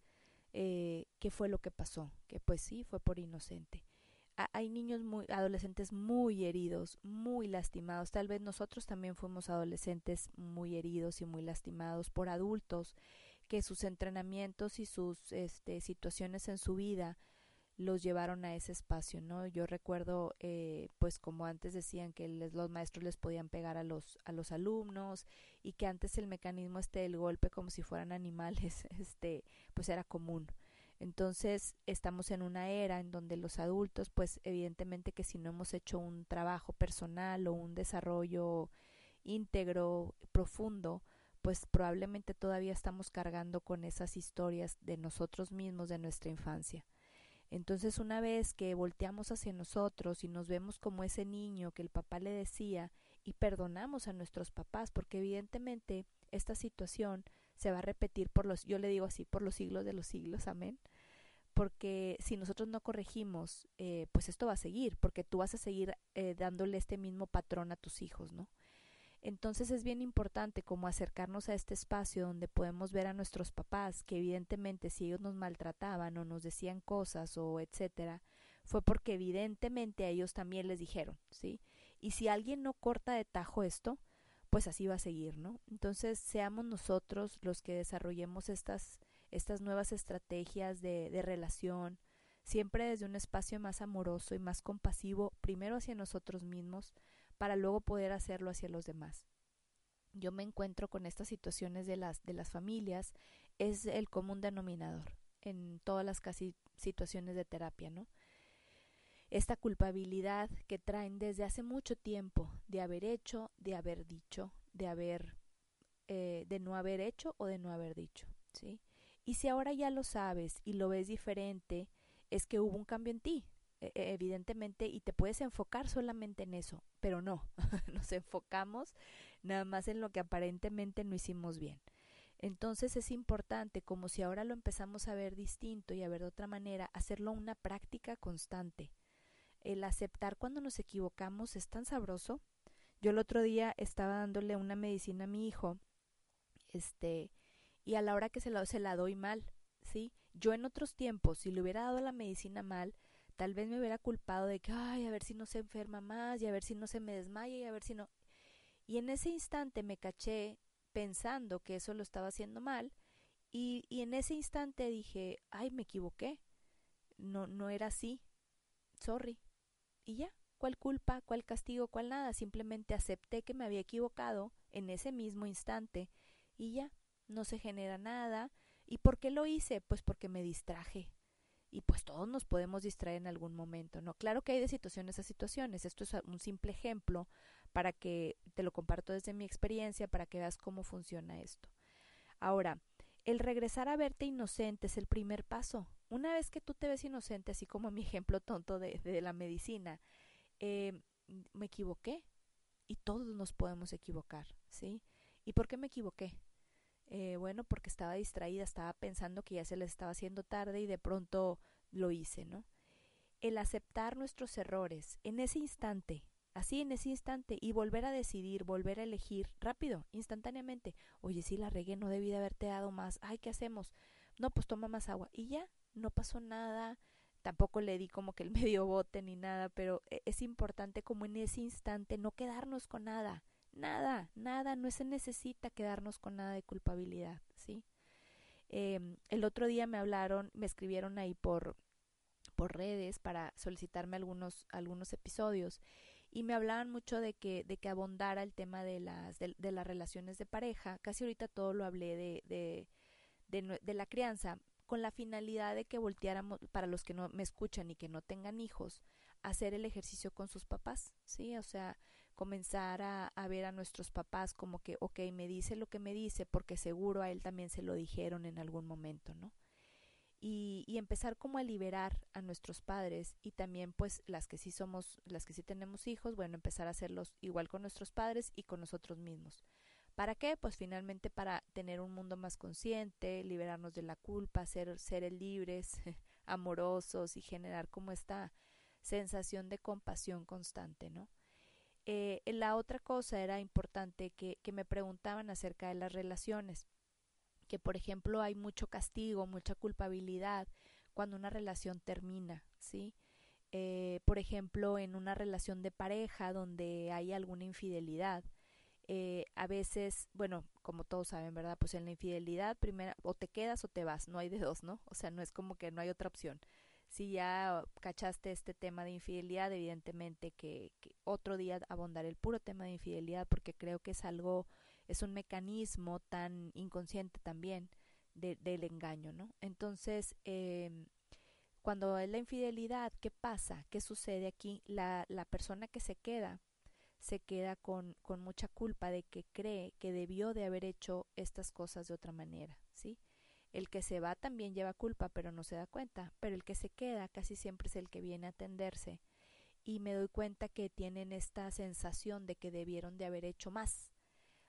eh, 0.52 1.06
qué 1.20 1.30
fue 1.30 1.48
lo 1.48 1.60
que 1.60 1.70
pasó, 1.70 2.10
que 2.26 2.40
pues 2.40 2.60
sí, 2.60 2.82
fue 2.82 2.98
por 2.98 3.20
inocente 3.20 3.84
hay 4.52 4.70
niños 4.70 5.02
muy 5.02 5.26
adolescentes 5.28 5.92
muy 5.92 6.44
heridos, 6.44 6.98
muy 7.02 7.48
lastimados. 7.48 8.10
Tal 8.10 8.28
vez 8.28 8.40
nosotros 8.40 8.86
también 8.86 9.16
fuimos 9.16 9.50
adolescentes 9.50 10.30
muy 10.36 10.76
heridos 10.76 11.20
y 11.20 11.26
muy 11.26 11.42
lastimados 11.42 12.10
por 12.10 12.28
adultos 12.28 12.94
que 13.50 13.62
sus 13.62 13.82
entrenamientos 13.82 14.78
y 14.78 14.86
sus 14.86 15.32
este, 15.32 15.80
situaciones 15.80 16.46
en 16.46 16.56
su 16.56 16.76
vida 16.76 17.18
los 17.76 18.00
llevaron 18.00 18.44
a 18.44 18.54
ese 18.54 18.70
espacio, 18.70 19.20
¿no? 19.20 19.44
Yo 19.48 19.66
recuerdo, 19.66 20.36
eh, 20.38 20.88
pues 21.00 21.18
como 21.18 21.46
antes 21.46 21.74
decían 21.74 22.12
que 22.12 22.28
les, 22.28 22.54
los 22.54 22.70
maestros 22.70 23.02
les 23.02 23.16
podían 23.16 23.48
pegar 23.48 23.76
a 23.76 23.82
los 23.82 24.18
a 24.24 24.30
los 24.30 24.52
alumnos 24.52 25.26
y 25.64 25.72
que 25.72 25.88
antes 25.88 26.16
el 26.16 26.28
mecanismo 26.28 26.78
este 26.78 27.00
del 27.00 27.16
golpe 27.16 27.50
como 27.50 27.70
si 27.70 27.82
fueran 27.82 28.12
animales, 28.12 28.84
este, 29.00 29.42
pues 29.74 29.88
era 29.88 30.04
común. 30.04 30.46
Entonces 31.00 31.74
estamos 31.86 32.30
en 32.30 32.42
una 32.42 32.70
era 32.70 33.00
en 33.00 33.10
donde 33.10 33.36
los 33.36 33.58
adultos, 33.58 34.10
pues 34.10 34.38
evidentemente 34.44 35.10
que 35.10 35.24
si 35.24 35.38
no 35.38 35.50
hemos 35.50 35.74
hecho 35.74 35.98
un 35.98 36.24
trabajo 36.24 36.72
personal 36.72 37.48
o 37.48 37.52
un 37.54 37.74
desarrollo 37.74 38.70
íntegro, 39.24 40.14
profundo, 40.30 41.02
pues 41.42 41.66
probablemente 41.66 42.34
todavía 42.34 42.72
estamos 42.72 43.10
cargando 43.10 43.60
con 43.60 43.84
esas 43.84 44.16
historias 44.16 44.76
de 44.80 44.96
nosotros 44.96 45.52
mismos, 45.52 45.88
de 45.88 45.98
nuestra 45.98 46.30
infancia. 46.30 46.84
Entonces 47.50 47.98
una 47.98 48.20
vez 48.20 48.54
que 48.54 48.74
volteamos 48.74 49.32
hacia 49.32 49.52
nosotros 49.52 50.22
y 50.22 50.28
nos 50.28 50.46
vemos 50.46 50.78
como 50.78 51.02
ese 51.02 51.24
niño 51.24 51.72
que 51.72 51.82
el 51.82 51.88
papá 51.88 52.20
le 52.20 52.30
decía 52.30 52.92
y 53.24 53.32
perdonamos 53.32 54.06
a 54.06 54.12
nuestros 54.12 54.52
papás, 54.52 54.92
porque 54.92 55.18
evidentemente 55.18 56.06
esta 56.30 56.54
situación 56.54 57.24
se 57.56 57.72
va 57.72 57.78
a 57.78 57.82
repetir 57.82 58.30
por 58.30 58.46
los, 58.46 58.64
yo 58.64 58.78
le 58.78 58.88
digo 58.88 59.04
así, 59.04 59.24
por 59.24 59.42
los 59.42 59.56
siglos 59.56 59.84
de 59.84 59.92
los 59.92 60.06
siglos, 60.06 60.46
amén. 60.46 60.78
Porque 61.52 62.16
si 62.20 62.36
nosotros 62.36 62.68
no 62.68 62.80
corregimos, 62.80 63.68
eh, 63.76 64.06
pues 64.12 64.28
esto 64.28 64.46
va 64.46 64.52
a 64.52 64.56
seguir, 64.56 64.96
porque 64.96 65.24
tú 65.24 65.38
vas 65.38 65.52
a 65.54 65.58
seguir 65.58 65.94
eh, 66.14 66.34
dándole 66.34 66.78
este 66.78 66.96
mismo 66.96 67.26
patrón 67.26 67.72
a 67.72 67.76
tus 67.76 68.00
hijos, 68.00 68.32
¿no? 68.32 68.48
Entonces 69.22 69.70
es 69.70 69.84
bien 69.84 70.00
importante 70.00 70.62
como 70.62 70.86
acercarnos 70.86 71.48
a 71.48 71.54
este 71.54 71.74
espacio 71.74 72.26
donde 72.26 72.48
podemos 72.48 72.92
ver 72.92 73.06
a 73.06 73.12
nuestros 73.12 73.52
papás, 73.52 74.02
que 74.02 74.18
evidentemente 74.18 74.88
si 74.88 75.06
ellos 75.06 75.20
nos 75.20 75.34
maltrataban 75.34 76.16
o 76.16 76.24
nos 76.24 76.42
decían 76.42 76.80
cosas 76.80 77.36
o 77.36 77.60
etcétera, 77.60 78.22
fue 78.64 78.82
porque 78.82 79.14
evidentemente 79.14 80.04
a 80.04 80.08
ellos 80.08 80.32
también 80.32 80.68
les 80.68 80.78
dijeron, 80.78 81.18
¿sí? 81.30 81.60
Y 82.00 82.12
si 82.12 82.28
alguien 82.28 82.62
no 82.62 82.72
corta 82.72 83.12
de 83.12 83.24
tajo 83.24 83.62
esto, 83.62 83.98
pues 84.48 84.66
así 84.66 84.86
va 84.86 84.94
a 84.94 84.98
seguir, 84.98 85.36
¿no? 85.36 85.60
Entonces, 85.70 86.18
seamos 86.18 86.64
nosotros 86.64 87.38
los 87.40 87.62
que 87.62 87.74
desarrollemos 87.74 88.48
estas, 88.48 88.98
estas 89.30 89.60
nuevas 89.60 89.92
estrategias 89.92 90.80
de, 90.80 91.08
de 91.10 91.22
relación, 91.22 91.98
siempre 92.42 92.84
desde 92.84 93.06
un 93.06 93.14
espacio 93.16 93.60
más 93.60 93.80
amoroso 93.80 94.34
y 94.34 94.38
más 94.38 94.62
compasivo, 94.62 95.34
primero 95.40 95.76
hacia 95.76 95.94
nosotros 95.94 96.42
mismos, 96.42 96.94
para 97.40 97.56
luego 97.56 97.80
poder 97.80 98.12
hacerlo 98.12 98.50
hacia 98.50 98.68
los 98.68 98.84
demás. 98.84 99.24
Yo 100.12 100.30
me 100.30 100.42
encuentro 100.42 100.88
con 100.88 101.06
estas 101.06 101.28
situaciones 101.28 101.86
de 101.86 101.96
las, 101.96 102.22
de 102.22 102.34
las 102.34 102.50
familias, 102.50 103.14
es 103.56 103.86
el 103.86 104.10
común 104.10 104.42
denominador 104.42 105.16
en 105.40 105.80
todas 105.82 106.04
las 106.04 106.20
casi 106.20 106.54
situaciones 106.76 107.36
de 107.36 107.46
terapia, 107.46 107.88
¿no? 107.88 108.08
esta 109.30 109.56
culpabilidad 109.56 110.50
que 110.66 110.78
traen 110.78 111.18
desde 111.18 111.44
hace 111.44 111.62
mucho 111.62 111.96
tiempo 111.96 112.52
de 112.68 112.82
haber 112.82 113.04
hecho, 113.04 113.50
de 113.56 113.74
haber 113.74 114.06
dicho, 114.06 114.52
de 114.74 114.88
haber, 114.88 115.36
eh, 116.08 116.44
de 116.46 116.58
no 116.58 116.74
haber 116.76 117.00
hecho 117.00 117.34
o 117.38 117.46
de 117.46 117.56
no 117.56 117.72
haber 117.72 117.94
dicho, 117.94 118.26
¿sí? 118.52 118.82
Y 119.24 119.34
si 119.34 119.48
ahora 119.48 119.72
ya 119.72 119.88
lo 119.88 120.02
sabes 120.02 120.60
y 120.64 120.74
lo 120.74 120.90
ves 120.90 121.06
diferente, 121.06 121.88
es 122.28 122.46
que 122.46 122.60
hubo 122.60 122.76
un 122.76 122.84
cambio 122.84 123.12
en 123.12 123.20
ti, 123.20 123.46
evidentemente, 123.80 124.86
y 124.86 125.00
te 125.00 125.12
puedes 125.12 125.40
enfocar 125.40 125.88
solamente 125.88 126.42
en 126.42 126.54
eso, 126.54 126.82
pero 127.00 127.22
no, 127.22 127.44
nos 127.92 128.12
enfocamos 128.12 128.94
nada 129.42 129.64
más 129.64 129.88
en 129.88 130.00
lo 130.00 130.10
que 130.10 130.20
aparentemente 130.20 131.04
no 131.04 131.14
hicimos 131.14 131.58
bien. 131.58 131.80
Entonces 132.38 132.96
es 132.96 133.10
importante, 133.10 133.82
como 133.82 134.08
si 134.08 134.22
ahora 134.22 134.44
lo 134.44 134.54
empezamos 134.54 135.08
a 135.08 135.14
ver 135.14 135.34
distinto 135.34 135.94
y 135.94 136.02
a 136.02 136.08
ver 136.08 136.22
de 136.22 136.28
otra 136.28 136.46
manera, 136.46 136.90
hacerlo 136.94 137.32
una 137.32 137.54
práctica 137.54 138.16
constante 138.16 138.92
el 139.62 139.84
aceptar 139.84 140.36
cuando 140.36 140.60
nos 140.60 140.78
equivocamos 140.78 141.56
es 141.56 141.68
tan 141.68 141.84
sabroso. 141.84 142.40
Yo 143.00 143.10
el 143.10 143.18
otro 143.18 143.42
día 143.42 143.74
estaba 143.76 144.14
dándole 144.14 144.56
una 144.56 144.76
medicina 144.76 145.24
a 145.24 145.28
mi 145.28 145.46
hijo, 145.46 145.78
este, 146.68 147.30
y 147.84 147.94
a 147.94 148.02
la 148.02 148.14
hora 148.14 148.28
que 148.28 148.40
se 148.40 148.50
la, 148.50 148.64
se 148.66 148.78
la 148.78 148.96
doy 148.96 149.14
mal, 149.14 149.44
¿sí? 149.82 150.12
Yo 150.34 150.52
en 150.52 150.64
otros 150.64 150.94
tiempos, 150.94 151.38
si 151.38 151.50
le 151.50 151.62
hubiera 151.62 151.82
dado 151.82 152.00
la 152.00 152.12
medicina 152.12 152.62
mal, 152.62 152.94
tal 153.40 153.54
vez 153.54 153.68
me 153.70 153.78
hubiera 153.78 153.96
culpado 153.96 154.46
de 154.46 154.60
que, 154.60 154.70
ay, 154.70 155.06
a 155.06 155.10
ver 155.10 155.22
si 155.22 155.32
no 155.32 155.46
se 155.46 155.60
enferma 155.60 156.02
más, 156.02 156.42
y 156.42 156.46
a 156.46 156.52
ver 156.52 156.62
si 156.62 156.74
no 156.74 156.86
se 156.86 157.00
me 157.00 157.16
desmaya, 157.16 157.56
y 157.56 157.64
a 157.64 157.72
ver 157.72 157.82
si 157.82 157.94
no. 157.94 158.10
Y 158.86 158.98
en 158.98 159.08
ese 159.08 159.30
instante 159.30 159.82
me 159.82 159.96
caché 159.96 160.58
pensando 160.92 161.60
que 161.60 161.76
eso 161.76 161.94
lo 161.94 162.02
estaba 162.02 162.28
haciendo 162.28 162.60
mal, 162.60 162.92
y, 163.50 163.86
y 163.88 164.02
en 164.02 164.12
ese 164.12 164.34
instante 164.34 164.90
dije, 164.90 165.38
ay, 165.50 165.70
me 165.70 165.84
equivoqué. 165.84 166.38
No, 167.16 167.46
no 167.46 167.70
era 167.70 167.86
así. 167.86 168.20
Sorry 168.94 169.38
y 170.04 170.16
ya, 170.16 170.34
¿cuál 170.58 170.76
culpa, 170.76 171.22
cuál 171.22 171.44
castigo, 171.46 171.88
cuál 171.88 172.10
nada? 172.10 172.34
Simplemente 172.34 172.94
acepté 172.94 173.42
que 173.42 173.54
me 173.54 173.64
había 173.64 173.80
equivocado 173.80 174.52
en 174.72 174.90
ese 174.90 175.12
mismo 175.12 175.46
instante 175.46 176.10
y 176.58 176.72
ya, 176.72 176.92
no 177.26 177.44
se 177.44 177.58
genera 177.58 177.96
nada. 177.96 178.50
¿Y 178.86 178.98
por 178.98 179.18
qué 179.18 179.30
lo 179.30 179.46
hice? 179.46 179.80
Pues 179.80 180.02
porque 180.02 180.28
me 180.28 180.42
distraje. 180.42 181.08
Y 181.70 181.82
pues 181.82 182.04
todos 182.04 182.26
nos 182.26 182.44
podemos 182.44 182.82
distraer 182.82 183.18
en 183.18 183.26
algún 183.26 183.54
momento, 183.54 184.00
¿no? 184.00 184.14
Claro 184.14 184.42
que 184.42 184.52
hay 184.52 184.60
de 184.60 184.68
situaciones 184.68 185.18
a 185.18 185.22
situaciones. 185.22 185.84
Esto 185.84 186.02
es 186.04 186.14
un 186.14 186.38
simple 186.40 186.72
ejemplo 186.72 187.28
para 187.72 187.92
que 187.92 188.36
te 188.54 188.62
lo 188.62 188.72
comparto 188.72 189.12
desde 189.12 189.32
mi 189.32 189.44
experiencia, 189.44 190.08
para 190.08 190.26
que 190.26 190.38
veas 190.38 190.56
cómo 190.56 190.82
funciona 190.82 191.40
esto. 191.40 191.68
Ahora, 192.40 192.80
el 193.24 193.38
regresar 193.38 193.88
a 193.88 193.96
verte 193.96 194.26
inocente 194.26 194.86
es 194.88 194.96
el 194.96 195.06
primer 195.06 195.44
paso. 195.44 195.86
Una 196.08 196.34
vez 196.34 196.50
que 196.50 196.60
tú 196.60 196.74
te 196.74 196.88
ves 196.88 197.04
inocente, 197.04 197.52
así 197.52 197.66
como 197.66 197.90
mi 197.90 198.00
ejemplo 198.00 198.40
tonto 198.40 198.78
de, 198.78 199.20
la 199.20 199.32
medicina, 199.32 200.00
eh, 200.58 201.00
me 201.52 201.66
equivoqué 201.66 202.24
y 202.88 202.96
todos 202.96 203.26
nos 203.28 203.52
podemos 203.52 203.92
equivocar, 203.92 204.46
¿sí? 204.68 205.02
¿Y 205.44 205.52
por 205.52 205.68
qué 205.68 205.76
me 205.76 205.86
equivoqué? 205.86 206.34
Eh, 207.10 207.36
bueno, 207.36 207.64
porque 207.64 207.90
estaba 207.90 208.14
distraída, 208.14 208.62
estaba 208.62 208.92
pensando 208.92 209.42
que 209.42 209.56
ya 209.56 209.64
se 209.64 209.76
le 209.76 209.84
estaba 209.84 210.12
haciendo 210.12 210.44
tarde 210.44 210.80
y 210.80 210.86
de 210.86 210.96
pronto 210.98 211.58
lo 211.90 212.12
hice, 212.12 212.44
¿no? 212.46 212.64
El 213.40 213.58
aceptar 213.58 214.16
nuestros 214.16 214.56
errores 214.58 215.18
en 215.24 215.40
ese 215.40 215.58
instante, 215.58 216.24
así 216.54 216.80
en 216.80 216.92
ese 216.92 217.08
instante, 217.08 217.58
y 217.60 217.72
volver 217.72 218.04
a 218.04 218.12
decidir, 218.12 218.62
volver 218.64 219.00
a 219.00 219.02
elegir 219.02 219.50
rápido, 219.60 220.06
instantáneamente. 220.12 220.94
Oye, 221.20 221.42
si 221.42 221.56
la 221.56 221.68
regué, 221.68 221.96
no 221.96 222.08
debí 222.08 222.28
de 222.30 222.36
haberte 222.36 222.66
dado 222.66 222.92
más. 222.92 223.18
Ay, 223.22 223.38
¿qué 223.38 223.50
hacemos? 223.50 223.92
No, 224.38 224.50
pues 224.50 224.66
toma 224.66 224.86
más 224.86 225.08
agua. 225.08 225.28
Y 225.32 225.48
ya, 225.48 225.68
no 225.94 226.10
pasó 226.10 226.38
nada. 226.40 226.98
Tampoco 227.42 227.80
le 227.80 227.98
di 227.98 228.08
como 228.08 228.34
que 228.34 228.44
el 228.44 228.50
medio 228.76 228.86
bote 228.86 229.20
ni 229.22 229.34
nada, 229.34 229.68
pero 229.68 230.02
e, 230.10 230.22
es 230.26 230.42
importante 230.42 231.02
como 231.02 231.24
en 231.24 231.36
ese 231.36 231.60
instante 231.60 232.18
no 232.18 232.30
quedarnos 232.32 232.86
con 232.86 233.04
nada. 233.04 233.42
Nada, 233.80 234.30
nada, 234.34 234.76
no 234.76 234.90
se 234.90 235.04
necesita 235.04 235.70
quedarnos 235.70 236.18
con 236.18 236.36
nada 236.36 236.52
de 236.52 236.62
culpabilidad, 236.62 237.40
¿sí? 237.54 237.82
Eh, 238.68 239.00
el 239.30 239.44
otro 239.44 239.66
día 239.66 239.86
me 239.86 239.96
hablaron, 239.96 240.50
me 240.52 240.66
escribieron 240.66 241.18
ahí 241.18 241.32
por, 241.34 241.76
por 242.56 242.76
redes 242.76 243.18
para 243.18 243.54
solicitarme 243.56 244.16
algunos, 244.16 244.66
algunos 244.70 245.14
episodios 245.14 245.80
y 246.30 246.42
me 246.42 246.52
hablaban 246.52 246.90
mucho 246.90 247.20
de 247.20 247.32
que, 247.32 247.64
de 247.64 247.78
que 247.78 247.88
abondara 247.88 248.42
el 248.42 248.52
tema 248.52 248.84
de 248.84 249.00
las, 249.00 249.38
de, 249.38 249.72
las 249.72 249.86
relaciones 249.86 250.36
de 250.36 250.44
pareja. 250.44 250.98
Casi 250.98 251.24
ahorita 251.24 251.48
todo 251.48 251.72
lo 251.72 251.86
hablé 251.86 252.16
de, 252.16 252.42
de, 252.46 252.86
de, 253.48 253.80
de 253.82 253.94
la 253.94 254.04
crianza, 254.04 254.58
con 254.86 255.00
la 255.00 255.10
finalidad 255.10 255.74
de 255.74 255.86
que 255.86 255.98
volteáramos, 255.98 256.60
para 256.70 256.86
los 256.86 257.02
que 257.02 257.14
no 257.14 257.30
me 257.30 257.42
escuchan 257.42 257.90
y 257.90 257.96
que 257.96 258.08
no 258.08 258.20
tengan 258.20 258.60
hijos, 258.60 259.00
hacer 259.42 259.72
el 259.72 259.86
ejercicio 259.86 260.32
con 260.32 260.48
sus 260.48 260.64
papás, 260.66 261.14
¿sí? 261.24 261.56
O 261.56 261.62
sea, 261.62 261.96
comenzar 262.40 263.02
a, 263.02 263.26
a, 263.26 263.48
ver 263.48 263.66
a 263.66 263.70
nuestros 263.70 264.10
papás 264.10 264.54
como 264.54 264.78
que, 264.78 264.96
ok, 264.98 265.18
me 265.30 265.46
dice 265.46 265.76
lo 265.76 265.88
que 265.88 265.98
me 265.98 266.14
dice 266.14 266.46
porque 266.46 266.78
seguro 266.78 267.20
a 267.20 267.30
él 267.30 267.42
también 267.42 267.68
se 267.68 267.82
lo 267.82 267.92
dijeron 267.92 268.46
en 268.46 268.58
algún 268.58 268.86
momento, 268.86 269.34
¿no? 269.34 269.52
y, 270.40 270.84
y, 270.86 270.96
empezar 270.96 271.36
como 271.36 271.58
a 271.58 271.62
liberar 271.62 272.18
a 272.32 272.40
nuestros 272.40 272.80
padres 272.80 273.36
y 273.42 273.52
también 273.52 273.92
pues 273.92 274.22
las 274.24 274.48
que 274.48 274.56
sí 274.56 274.70
somos, 274.70 275.20
las 275.26 275.44
que 275.44 275.52
sí 275.52 275.62
tenemos 275.62 276.06
hijos, 276.06 276.34
bueno, 276.34 276.54
empezar 276.54 276.86
a 276.86 276.92
hacerlos 276.92 277.34
igual 277.42 277.68
con 277.68 277.82
nuestros 277.82 278.10
padres 278.10 278.52
y 278.56 278.62
con 278.62 278.80
nosotros 278.80 279.18
mismos. 279.18 279.62
¿Para 280.14 280.34
qué? 280.34 280.56
Pues 280.56 280.78
finalmente 280.78 281.28
para 281.28 281.62
tener 281.74 282.00
un 282.00 282.12
mundo 282.14 282.38
más 282.38 282.56
consciente, 282.56 283.44
liberarnos 283.44 283.92
de 283.92 284.02
la 284.02 284.16
culpa, 284.16 284.64
ser 284.64 284.98
seres 284.98 285.32
libres, 285.32 285.98
amorosos 286.46 287.36
y 287.36 287.42
generar 287.42 287.90
como 287.90 288.10
esta 288.10 288.50
sensación 289.02 289.68
de 289.68 289.78
compasión 289.78 290.46
constante, 290.46 291.10
¿no? 291.10 291.28
Eh, 292.12 292.42
la 292.46 292.74
otra 292.74 292.98
cosa 292.98 293.40
era 293.40 293.60
importante 293.60 294.30
que, 294.30 294.58
que 294.62 294.72
me 294.72 294.84
preguntaban 294.84 295.48
acerca 295.48 295.86
de 295.88 295.94
las 295.94 296.12
relaciones 296.12 296.88
que 297.68 297.78
por 297.78 297.96
ejemplo 297.96 298.42
hay 298.42 298.56
mucho 298.56 298.88
castigo, 298.88 299.46
mucha 299.46 299.76
culpabilidad 299.76 300.66
cuando 301.14 301.36
una 301.36 301.50
relación 301.50 302.00
termina, 302.00 302.64
¿sí? 302.80 303.14
Eh, 303.70 304.18
por 304.24 304.40
ejemplo, 304.40 304.98
en 304.98 305.14
una 305.14 305.36
relación 305.36 305.80
de 305.82 305.92
pareja 305.92 306.52
donde 306.52 307.12
hay 307.12 307.32
alguna 307.32 307.64
infidelidad, 307.64 308.42
eh, 309.06 309.44
a 309.54 309.68
veces, 309.68 310.28
bueno, 310.32 310.64
como 310.82 311.04
todos 311.04 311.28
saben, 311.28 311.54
¿verdad? 311.54 311.78
Pues 311.78 311.94
en 311.94 312.06
la 312.06 312.10
infidelidad, 312.10 312.76
primero, 312.76 313.14
o 313.22 313.34
te 313.34 313.46
quedas 313.46 313.84
o 313.84 313.88
te 313.88 314.02
vas, 314.02 314.26
no 314.26 314.40
hay 314.40 314.48
de 314.48 314.58
dos, 314.58 314.82
¿no? 314.82 315.00
O 315.04 315.14
sea, 315.14 315.30
no 315.30 315.40
es 315.40 315.52
como 315.52 315.76
que 315.76 315.92
no 315.92 316.00
hay 316.00 316.08
otra 316.08 316.26
opción. 316.26 316.60
Si 317.10 317.32
ya 317.32 317.84
cachaste 318.00 318.52
este 318.52 318.72
tema 318.72 319.04
de 319.04 319.10
infidelidad, 319.10 319.72
evidentemente 319.72 320.52
que, 320.52 320.92
que 321.00 321.10
otro 321.24 321.56
día 321.56 321.80
abondar 321.88 322.24
el 322.24 322.36
puro 322.36 322.60
tema 322.60 322.84
de 322.84 322.92
infidelidad, 322.92 323.46
porque 323.46 323.74
creo 323.74 323.98
que 323.98 324.12
es 324.12 324.24
algo 324.24 324.66
es 325.08 325.22
un 325.22 325.32
mecanismo 325.32 326.20
tan 326.20 326.70
inconsciente 326.72 327.40
también 327.40 327.90
de, 328.34 328.56
del 328.56 328.84
engaño, 328.84 329.32
¿no? 329.32 329.52
Entonces, 329.60 330.36
eh, 330.44 331.04
cuando 331.82 332.16
es 332.16 332.28
la 332.28 332.38
infidelidad, 332.38 333.12
¿qué 333.20 333.32
pasa? 333.32 333.84
¿Qué 333.90 334.00
sucede 334.00 334.46
aquí? 334.46 334.82
La, 334.86 335.24
la 335.28 335.44
persona 335.44 335.88
que 335.88 335.98
se 335.98 336.14
queda 336.14 336.62
se 337.18 337.40
queda 337.40 337.76
con, 337.76 338.14
con 338.22 338.40
mucha 338.40 338.68
culpa 338.68 339.10
de 339.10 339.24
que 339.24 339.44
cree 339.52 339.92
que 339.98 340.12
debió 340.12 340.54
de 340.54 340.64
haber 340.64 340.84
hecho 340.84 341.26
estas 341.36 341.70
cosas 341.70 342.08
de 342.08 342.14
otra 342.14 342.32
manera. 342.32 342.78
El 343.72 343.88
que 343.88 344.02
se 344.02 344.20
va 344.20 344.34
también 344.34 344.74
lleva 344.74 344.94
culpa, 344.94 345.28
pero 345.28 345.52
no 345.52 345.62
se 345.64 345.76
da 345.76 345.86
cuenta, 345.86 346.34
pero 346.40 346.54
el 346.54 346.64
que 346.64 346.74
se 346.74 346.90
queda 346.90 347.28
casi 347.28 347.56
siempre 347.56 347.88
es 347.88 347.96
el 347.96 348.10
que 348.10 348.20
viene 348.20 348.46
a 348.46 348.50
atenderse 348.50 349.20
y 349.84 349.98
me 349.98 350.14
doy 350.14 350.28
cuenta 350.28 350.68
que 350.68 350.88
tienen 350.88 351.32
esta 351.32 351.70
sensación 351.70 352.46
de 352.46 352.56
que 352.56 352.70
debieron 352.70 353.16
de 353.16 353.24
haber 353.24 353.44
hecho 353.44 353.70
más, 353.70 354.12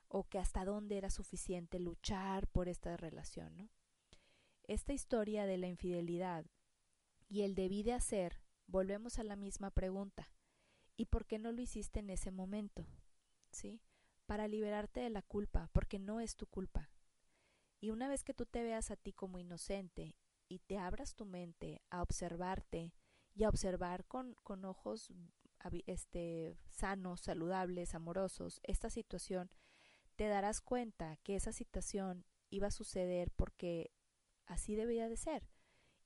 o 0.08 0.24
que 0.28 0.40
hasta 0.40 0.66
dónde 0.66 0.98
era 0.98 1.10
suficiente 1.10 1.80
luchar 1.80 2.48
por 2.48 2.68
esta 2.68 2.98
relación, 2.98 3.56
¿no? 3.58 3.70
Esta 4.64 4.94
historia 4.94 5.46
de 5.46 5.58
la 5.58 5.68
infidelidad 5.68 6.46
y 7.28 7.42
el 7.42 7.56
debí 7.56 7.84
de 7.84 7.94
hacer, 7.94 8.42
volvemos 8.68 9.20
a 9.20 9.24
la 9.24 9.36
misma 9.36 9.72
pregunta. 9.72 10.32
¿Y 10.96 11.06
por 11.06 11.26
qué 11.26 11.40
no 11.40 11.52
lo 11.52 11.62
hiciste 11.62 12.00
en 12.00 12.10
ese 12.10 12.32
momento? 12.32 12.86
¿Sí? 13.52 13.82
Para 14.26 14.48
liberarte 14.48 15.00
de 15.00 15.10
la 15.10 15.22
culpa, 15.22 15.70
porque 15.74 15.98
no 15.98 16.20
es 16.20 16.36
tu 16.36 16.46
culpa. 16.46 16.91
Y 17.82 17.90
una 17.90 18.08
vez 18.08 18.24
que 18.24 18.34
tú 18.34 18.46
te 18.46 18.64
veas 18.64 18.92
a 18.92 18.96
ti 18.96 19.12
como 19.12 19.40
inocente 19.40 20.16
y 20.48 20.60
te 20.60 20.78
abras 20.78 21.16
tu 21.16 21.26
mente 21.26 21.82
a 21.90 22.02
observarte 22.02 22.94
y 23.34 23.44
a 23.44 23.50
observar 23.50 24.06
con, 24.06 24.36
con 24.44 24.64
ojos 24.66 25.12
este, 25.88 26.58
sanos, 26.70 27.22
saludables, 27.22 27.96
amorosos, 27.96 28.60
esta 28.64 28.90
situación, 28.90 29.50
te 30.16 30.28
darás 30.28 30.62
cuenta 30.62 31.18
que 31.24 31.36
esa 31.36 31.52
situación 31.52 32.26
iba 32.50 32.68
a 32.68 32.72
suceder 32.72 33.32
porque 33.32 33.92
así 34.46 34.76
debía 34.76 35.10
de 35.10 35.18
ser 35.18 35.50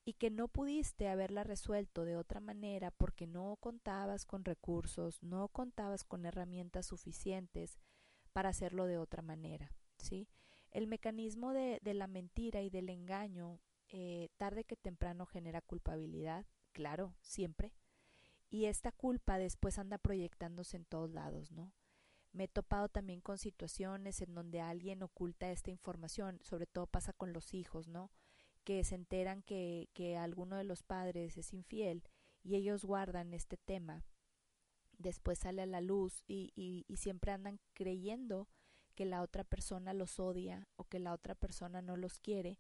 y 0.05 0.13
que 0.13 0.29
no 0.29 0.47
pudiste 0.47 1.09
haberla 1.09 1.43
resuelto 1.43 2.05
de 2.05 2.15
otra 2.15 2.39
manera 2.39 2.91
porque 2.91 3.27
no 3.27 3.57
contabas 3.59 4.25
con 4.25 4.45
recursos, 4.45 5.21
no 5.23 5.49
contabas 5.49 6.03
con 6.03 6.25
herramientas 6.25 6.85
suficientes 6.85 7.79
para 8.31 8.49
hacerlo 8.49 8.85
de 8.85 8.99
otra 8.99 9.23
manera, 9.23 9.73
¿sí? 9.97 10.29
El 10.75 10.88
mecanismo 10.88 11.53
de, 11.53 11.79
de 11.81 11.93
la 11.93 12.05
mentira 12.05 12.61
y 12.61 12.69
del 12.69 12.89
engaño 12.89 13.61
eh, 13.88 14.27
tarde 14.35 14.65
que 14.65 14.75
temprano 14.75 15.25
genera 15.25 15.61
culpabilidad, 15.61 16.45
claro, 16.73 17.15
siempre, 17.21 17.71
y 18.49 18.65
esta 18.65 18.91
culpa 18.91 19.38
después 19.38 19.79
anda 19.79 19.97
proyectándose 19.97 20.75
en 20.75 20.83
todos 20.83 21.11
lados, 21.11 21.53
¿no? 21.53 21.71
Me 22.33 22.43
he 22.43 22.47
topado 22.49 22.89
también 22.89 23.21
con 23.21 23.38
situaciones 23.38 24.19
en 24.19 24.35
donde 24.35 24.59
alguien 24.59 25.01
oculta 25.01 25.49
esta 25.49 25.71
información, 25.71 26.41
sobre 26.43 26.67
todo 26.67 26.88
pasa 26.88 27.13
con 27.13 27.31
los 27.31 27.53
hijos, 27.53 27.88
¿no? 27.88 28.11
Que 28.65 28.83
se 28.83 28.95
enteran 28.95 29.43
que, 29.43 29.88
que 29.93 30.17
alguno 30.17 30.57
de 30.57 30.65
los 30.65 30.83
padres 30.83 31.38
es 31.38 31.53
infiel 31.53 32.03
y 32.43 32.55
ellos 32.55 32.83
guardan 32.83 33.33
este 33.33 33.55
tema. 33.55 34.03
Después 34.97 35.39
sale 35.39 35.61
a 35.61 35.67
la 35.67 35.79
luz 35.79 36.21
y, 36.27 36.51
y, 36.53 36.83
y 36.89 36.97
siempre 36.97 37.31
andan 37.31 37.61
creyendo 37.73 38.49
que 38.95 39.05
la 39.05 39.21
otra 39.21 39.43
persona 39.43 39.93
los 39.93 40.19
odia 40.19 40.67
o 40.75 40.86
que 40.86 40.99
la 40.99 41.13
otra 41.13 41.36
persona 41.36 41.81
no 41.81 41.97
los 41.97 42.19
quiere 42.19 42.60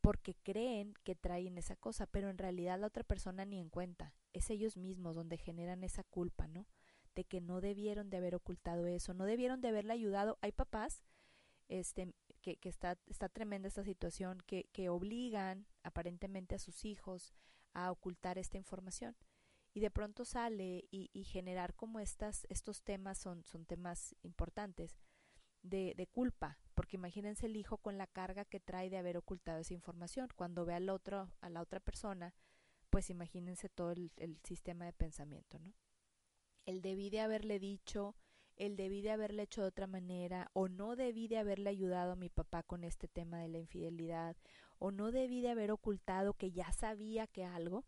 porque 0.00 0.34
creen 0.34 0.94
que 1.04 1.14
traen 1.14 1.58
esa 1.58 1.76
cosa, 1.76 2.06
pero 2.06 2.28
en 2.28 2.38
realidad 2.38 2.78
la 2.78 2.88
otra 2.88 3.04
persona 3.04 3.44
ni 3.44 3.60
en 3.60 3.70
cuenta. 3.70 4.14
Es 4.32 4.50
ellos 4.50 4.76
mismos 4.76 5.14
donde 5.14 5.38
generan 5.38 5.84
esa 5.84 6.02
culpa, 6.04 6.48
¿no? 6.48 6.66
de 7.14 7.24
que 7.24 7.40
no 7.40 7.60
debieron 7.60 8.10
de 8.10 8.16
haber 8.16 8.34
ocultado 8.34 8.86
eso, 8.86 9.14
no 9.14 9.24
debieron 9.24 9.60
de 9.60 9.68
haberle 9.68 9.92
ayudado. 9.92 10.38
Hay 10.40 10.52
papás 10.52 11.04
este, 11.68 12.14
que, 12.40 12.56
que 12.56 12.68
está, 12.68 12.98
está 13.06 13.28
tremenda 13.28 13.68
esta 13.68 13.84
situación, 13.84 14.42
que, 14.46 14.64
que 14.72 14.88
obligan 14.88 15.66
aparentemente 15.82 16.54
a 16.54 16.58
sus 16.58 16.84
hijos 16.84 17.32
a 17.74 17.90
ocultar 17.90 18.38
esta 18.38 18.56
información. 18.56 19.16
Y 19.74 19.80
de 19.80 19.90
pronto 19.90 20.24
sale 20.24 20.84
y, 20.90 21.10
y 21.12 21.24
generar 21.24 21.74
como 21.74 21.98
estas, 21.98 22.46
estos 22.50 22.82
temas 22.82 23.18
son, 23.18 23.42
son 23.44 23.64
temas 23.64 24.14
importantes 24.22 24.98
de, 25.62 26.08
culpa, 26.12 26.58
porque 26.74 26.96
imagínense 26.96 27.46
el 27.46 27.56
hijo 27.56 27.78
con 27.78 27.98
la 27.98 28.06
carga 28.06 28.44
que 28.44 28.60
trae 28.60 28.90
de 28.90 28.98
haber 28.98 29.16
ocultado 29.16 29.58
esa 29.58 29.74
información. 29.74 30.28
Cuando 30.36 30.64
ve 30.64 30.74
al 30.74 30.88
otro, 30.90 31.32
a 31.40 31.48
la 31.48 31.60
otra 31.60 31.80
persona, 31.80 32.34
pues 32.90 33.10
imagínense 33.10 33.68
todo 33.68 33.92
el, 33.92 34.12
el 34.16 34.38
sistema 34.42 34.84
de 34.84 34.92
pensamiento, 34.92 35.58
¿no? 35.58 35.72
el 36.66 36.82
debí 36.82 37.10
de 37.10 37.20
haberle 37.20 37.58
dicho, 37.58 38.16
el 38.56 38.76
debí 38.76 39.02
de 39.02 39.10
haberle 39.10 39.44
hecho 39.44 39.62
de 39.62 39.68
otra 39.68 39.86
manera, 39.86 40.50
o 40.52 40.68
no 40.68 40.96
debí 40.96 41.28
de 41.28 41.38
haberle 41.38 41.70
ayudado 41.70 42.12
a 42.12 42.16
mi 42.16 42.28
papá 42.28 42.62
con 42.62 42.84
este 42.84 43.08
tema 43.08 43.38
de 43.40 43.48
la 43.48 43.58
infidelidad, 43.58 44.36
o 44.78 44.90
no 44.90 45.10
debí 45.12 45.40
de 45.40 45.50
haber 45.50 45.70
ocultado 45.70 46.34
que 46.34 46.52
ya 46.52 46.70
sabía 46.72 47.26
que 47.26 47.44
algo 47.44 47.84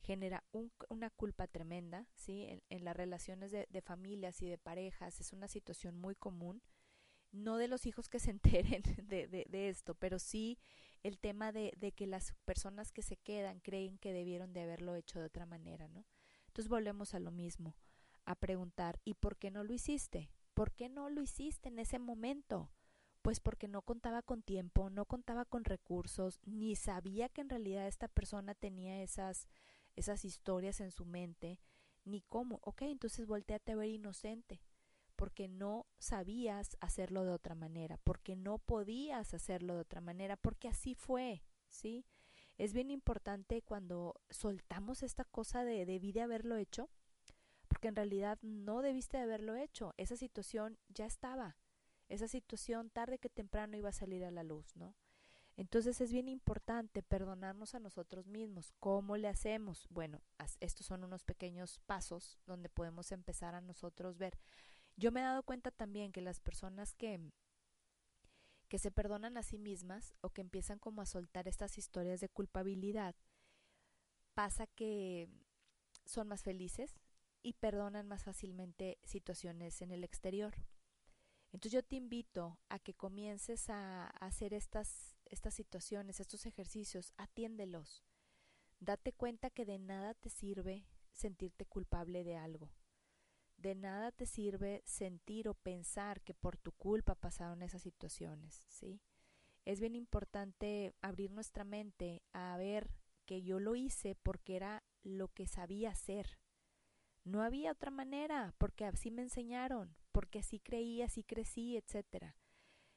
genera 0.00 0.44
un, 0.52 0.72
una 0.88 1.10
culpa 1.10 1.46
tremenda, 1.46 2.06
¿sí? 2.14 2.44
En, 2.44 2.62
en 2.70 2.84
las 2.84 2.96
relaciones 2.96 3.50
de, 3.50 3.66
de, 3.68 3.82
familias 3.82 4.42
y 4.42 4.48
de 4.48 4.58
parejas 4.58 5.20
es 5.20 5.32
una 5.32 5.48
situación 5.48 5.96
muy 5.96 6.14
común, 6.14 6.62
no 7.32 7.56
de 7.56 7.68
los 7.68 7.86
hijos 7.86 8.08
que 8.08 8.20
se 8.20 8.30
enteren 8.30 8.82
de, 9.04 9.26
de, 9.26 9.68
esto, 9.68 9.94
pero 9.94 10.18
sí 10.18 10.58
el 11.02 11.18
tema 11.18 11.52
de, 11.52 11.72
de 11.76 11.92
que 11.92 12.06
las 12.06 12.32
personas 12.44 12.92
que 12.92 13.02
se 13.02 13.16
quedan 13.16 13.60
creen 13.60 13.98
que 13.98 14.12
debieron 14.12 14.52
de 14.52 14.62
haberlo 14.62 14.94
hecho 14.94 15.20
de 15.20 15.26
otra 15.26 15.46
manera, 15.46 15.88
¿no? 15.88 16.04
Entonces 16.48 16.68
volvemos 16.68 17.14
a 17.14 17.20
lo 17.20 17.30
mismo 17.30 17.76
a 18.24 18.34
preguntar 18.34 19.00
¿y 19.04 19.14
por 19.14 19.36
qué 19.36 19.50
no 19.50 19.62
lo 19.64 19.72
hiciste? 19.72 20.30
¿Por 20.54 20.72
qué 20.72 20.88
no 20.88 21.08
lo 21.08 21.22
hiciste 21.22 21.68
en 21.68 21.78
ese 21.78 21.98
momento? 21.98 22.72
Pues 23.22 23.40
porque 23.40 23.68
no 23.68 23.82
contaba 23.82 24.22
con 24.22 24.42
tiempo, 24.42 24.90
no 24.90 25.04
contaba 25.04 25.44
con 25.44 25.64
recursos, 25.64 26.40
ni 26.44 26.74
sabía 26.76 27.28
que 27.28 27.42
en 27.42 27.48
realidad 27.48 27.86
esta 27.86 28.08
persona 28.08 28.54
tenía 28.54 29.02
esas 29.02 29.46
esas 29.98 30.24
historias 30.24 30.80
en 30.80 30.90
su 30.90 31.04
mente, 31.04 31.60
ni 32.04 32.22
cómo. 32.22 32.60
Ok, 32.62 32.82
entonces 32.82 33.26
volteate 33.26 33.72
a 33.72 33.76
ver 33.76 33.90
inocente, 33.90 34.62
porque 35.18 35.48
no 35.48 35.84
sabías 35.98 36.76
hacerlo 36.80 37.24
de 37.24 37.32
otra 37.32 37.56
manera, 37.56 37.98
porque 38.04 38.36
no 38.36 38.58
podías 38.58 39.34
hacerlo 39.34 39.74
de 39.74 39.80
otra 39.80 40.00
manera, 40.00 40.36
porque 40.36 40.68
así 40.68 40.94
fue, 40.94 41.42
¿sí? 41.66 42.06
Es 42.56 42.72
bien 42.72 42.92
importante 42.92 43.62
cuando 43.62 44.14
soltamos 44.30 45.02
esta 45.02 45.24
cosa 45.24 45.64
de 45.64 45.84
debí 45.86 46.12
de 46.12 46.22
haberlo 46.22 46.54
hecho, 46.54 46.88
porque 47.66 47.88
en 47.88 47.96
realidad 47.96 48.38
no 48.42 48.80
debiste 48.80 49.16
de 49.16 49.24
haberlo 49.24 49.56
hecho. 49.56 49.92
Esa 49.96 50.16
situación 50.16 50.78
ya 50.88 51.06
estaba. 51.06 51.56
Esa 52.08 52.28
situación 52.28 52.88
tarde 52.88 53.18
que 53.18 53.28
temprano 53.28 53.76
iba 53.76 53.88
a 53.88 53.92
salir 53.92 54.24
a 54.24 54.30
la 54.30 54.44
luz, 54.44 54.76
¿no? 54.76 54.94
Entonces 55.56 56.00
es 56.00 56.12
bien 56.12 56.28
importante 56.28 57.02
perdonarnos 57.02 57.74
a 57.74 57.80
nosotros 57.80 58.28
mismos. 58.28 58.72
¿Cómo 58.78 59.16
le 59.16 59.26
hacemos? 59.26 59.88
Bueno, 59.90 60.22
estos 60.60 60.86
son 60.86 61.02
unos 61.02 61.24
pequeños 61.24 61.80
pasos 61.86 62.38
donde 62.46 62.68
podemos 62.68 63.10
empezar 63.10 63.56
a 63.56 63.60
nosotros 63.60 64.16
ver. 64.18 64.38
Yo 64.98 65.10
me 65.10 65.20
he 65.20 65.22
dado 65.22 65.42
cuenta 65.44 65.70
también 65.70 66.12
que 66.12 66.20
las 66.20 66.40
personas 66.40 66.94
que 66.94 67.32
que 68.68 68.78
se 68.78 68.90
perdonan 68.90 69.36
a 69.36 69.42
sí 69.42 69.58
mismas 69.58 70.14
o 70.20 70.30
que 70.30 70.42
empiezan 70.42 70.78
como 70.78 71.00
a 71.00 71.06
soltar 71.06 71.48
estas 71.48 71.78
historias 71.78 72.20
de 72.20 72.28
culpabilidad, 72.28 73.16
pasa 74.34 74.66
que 74.66 75.28
son 76.04 76.28
más 76.28 76.42
felices 76.42 77.00
y 77.42 77.54
perdonan 77.54 78.06
más 78.06 78.24
fácilmente 78.24 78.98
situaciones 79.04 79.80
en 79.80 79.90
el 79.90 80.04
exterior. 80.04 80.54
Entonces 81.52 81.72
yo 81.72 81.82
te 81.82 81.96
invito 81.96 82.58
a 82.68 82.78
que 82.78 82.94
comiences 82.94 83.70
a, 83.70 84.08
hacer 84.08 84.52
estas, 84.52 85.16
estas 85.24 85.54
situaciones, 85.54 86.20
estos 86.20 86.44
ejercicios, 86.44 87.14
atiéndelos. 87.16 88.04
Date 88.80 89.12
cuenta 89.12 89.48
que 89.48 89.64
de 89.64 89.78
nada 89.78 90.12
te 90.14 90.28
sirve 90.28 90.86
sentirte 91.12 91.64
culpable 91.64 92.22
de 92.22 92.36
algo. 92.36 92.70
De 93.58 93.74
nada 93.74 94.12
te 94.12 94.24
sirve 94.24 94.82
sentir 94.84 95.48
o 95.48 95.54
pensar 95.54 96.22
que 96.22 96.32
por 96.32 96.56
tu 96.56 96.70
culpa 96.72 97.16
pasaron 97.16 97.62
esas 97.62 97.82
situaciones, 97.82 98.64
¿sí? 98.68 99.00
Es 99.64 99.80
bien 99.80 99.96
importante 99.96 100.94
abrir 101.02 101.32
nuestra 101.32 101.64
mente 101.64 102.22
a 102.32 102.56
ver 102.56 102.88
que 103.26 103.42
yo 103.42 103.58
lo 103.58 103.74
hice 103.74 104.14
porque 104.14 104.54
era 104.56 104.84
lo 105.02 105.28
que 105.28 105.48
sabía 105.48 105.90
hacer. 105.90 106.38
No 107.24 107.42
había 107.42 107.72
otra 107.72 107.90
manera, 107.90 108.54
porque 108.58 108.86
así 108.86 109.10
me 109.10 109.22
enseñaron, 109.22 109.96
porque 110.12 110.38
así 110.38 110.60
creí, 110.60 111.02
así 111.02 111.24
crecí, 111.24 111.76
etcétera. 111.76 112.36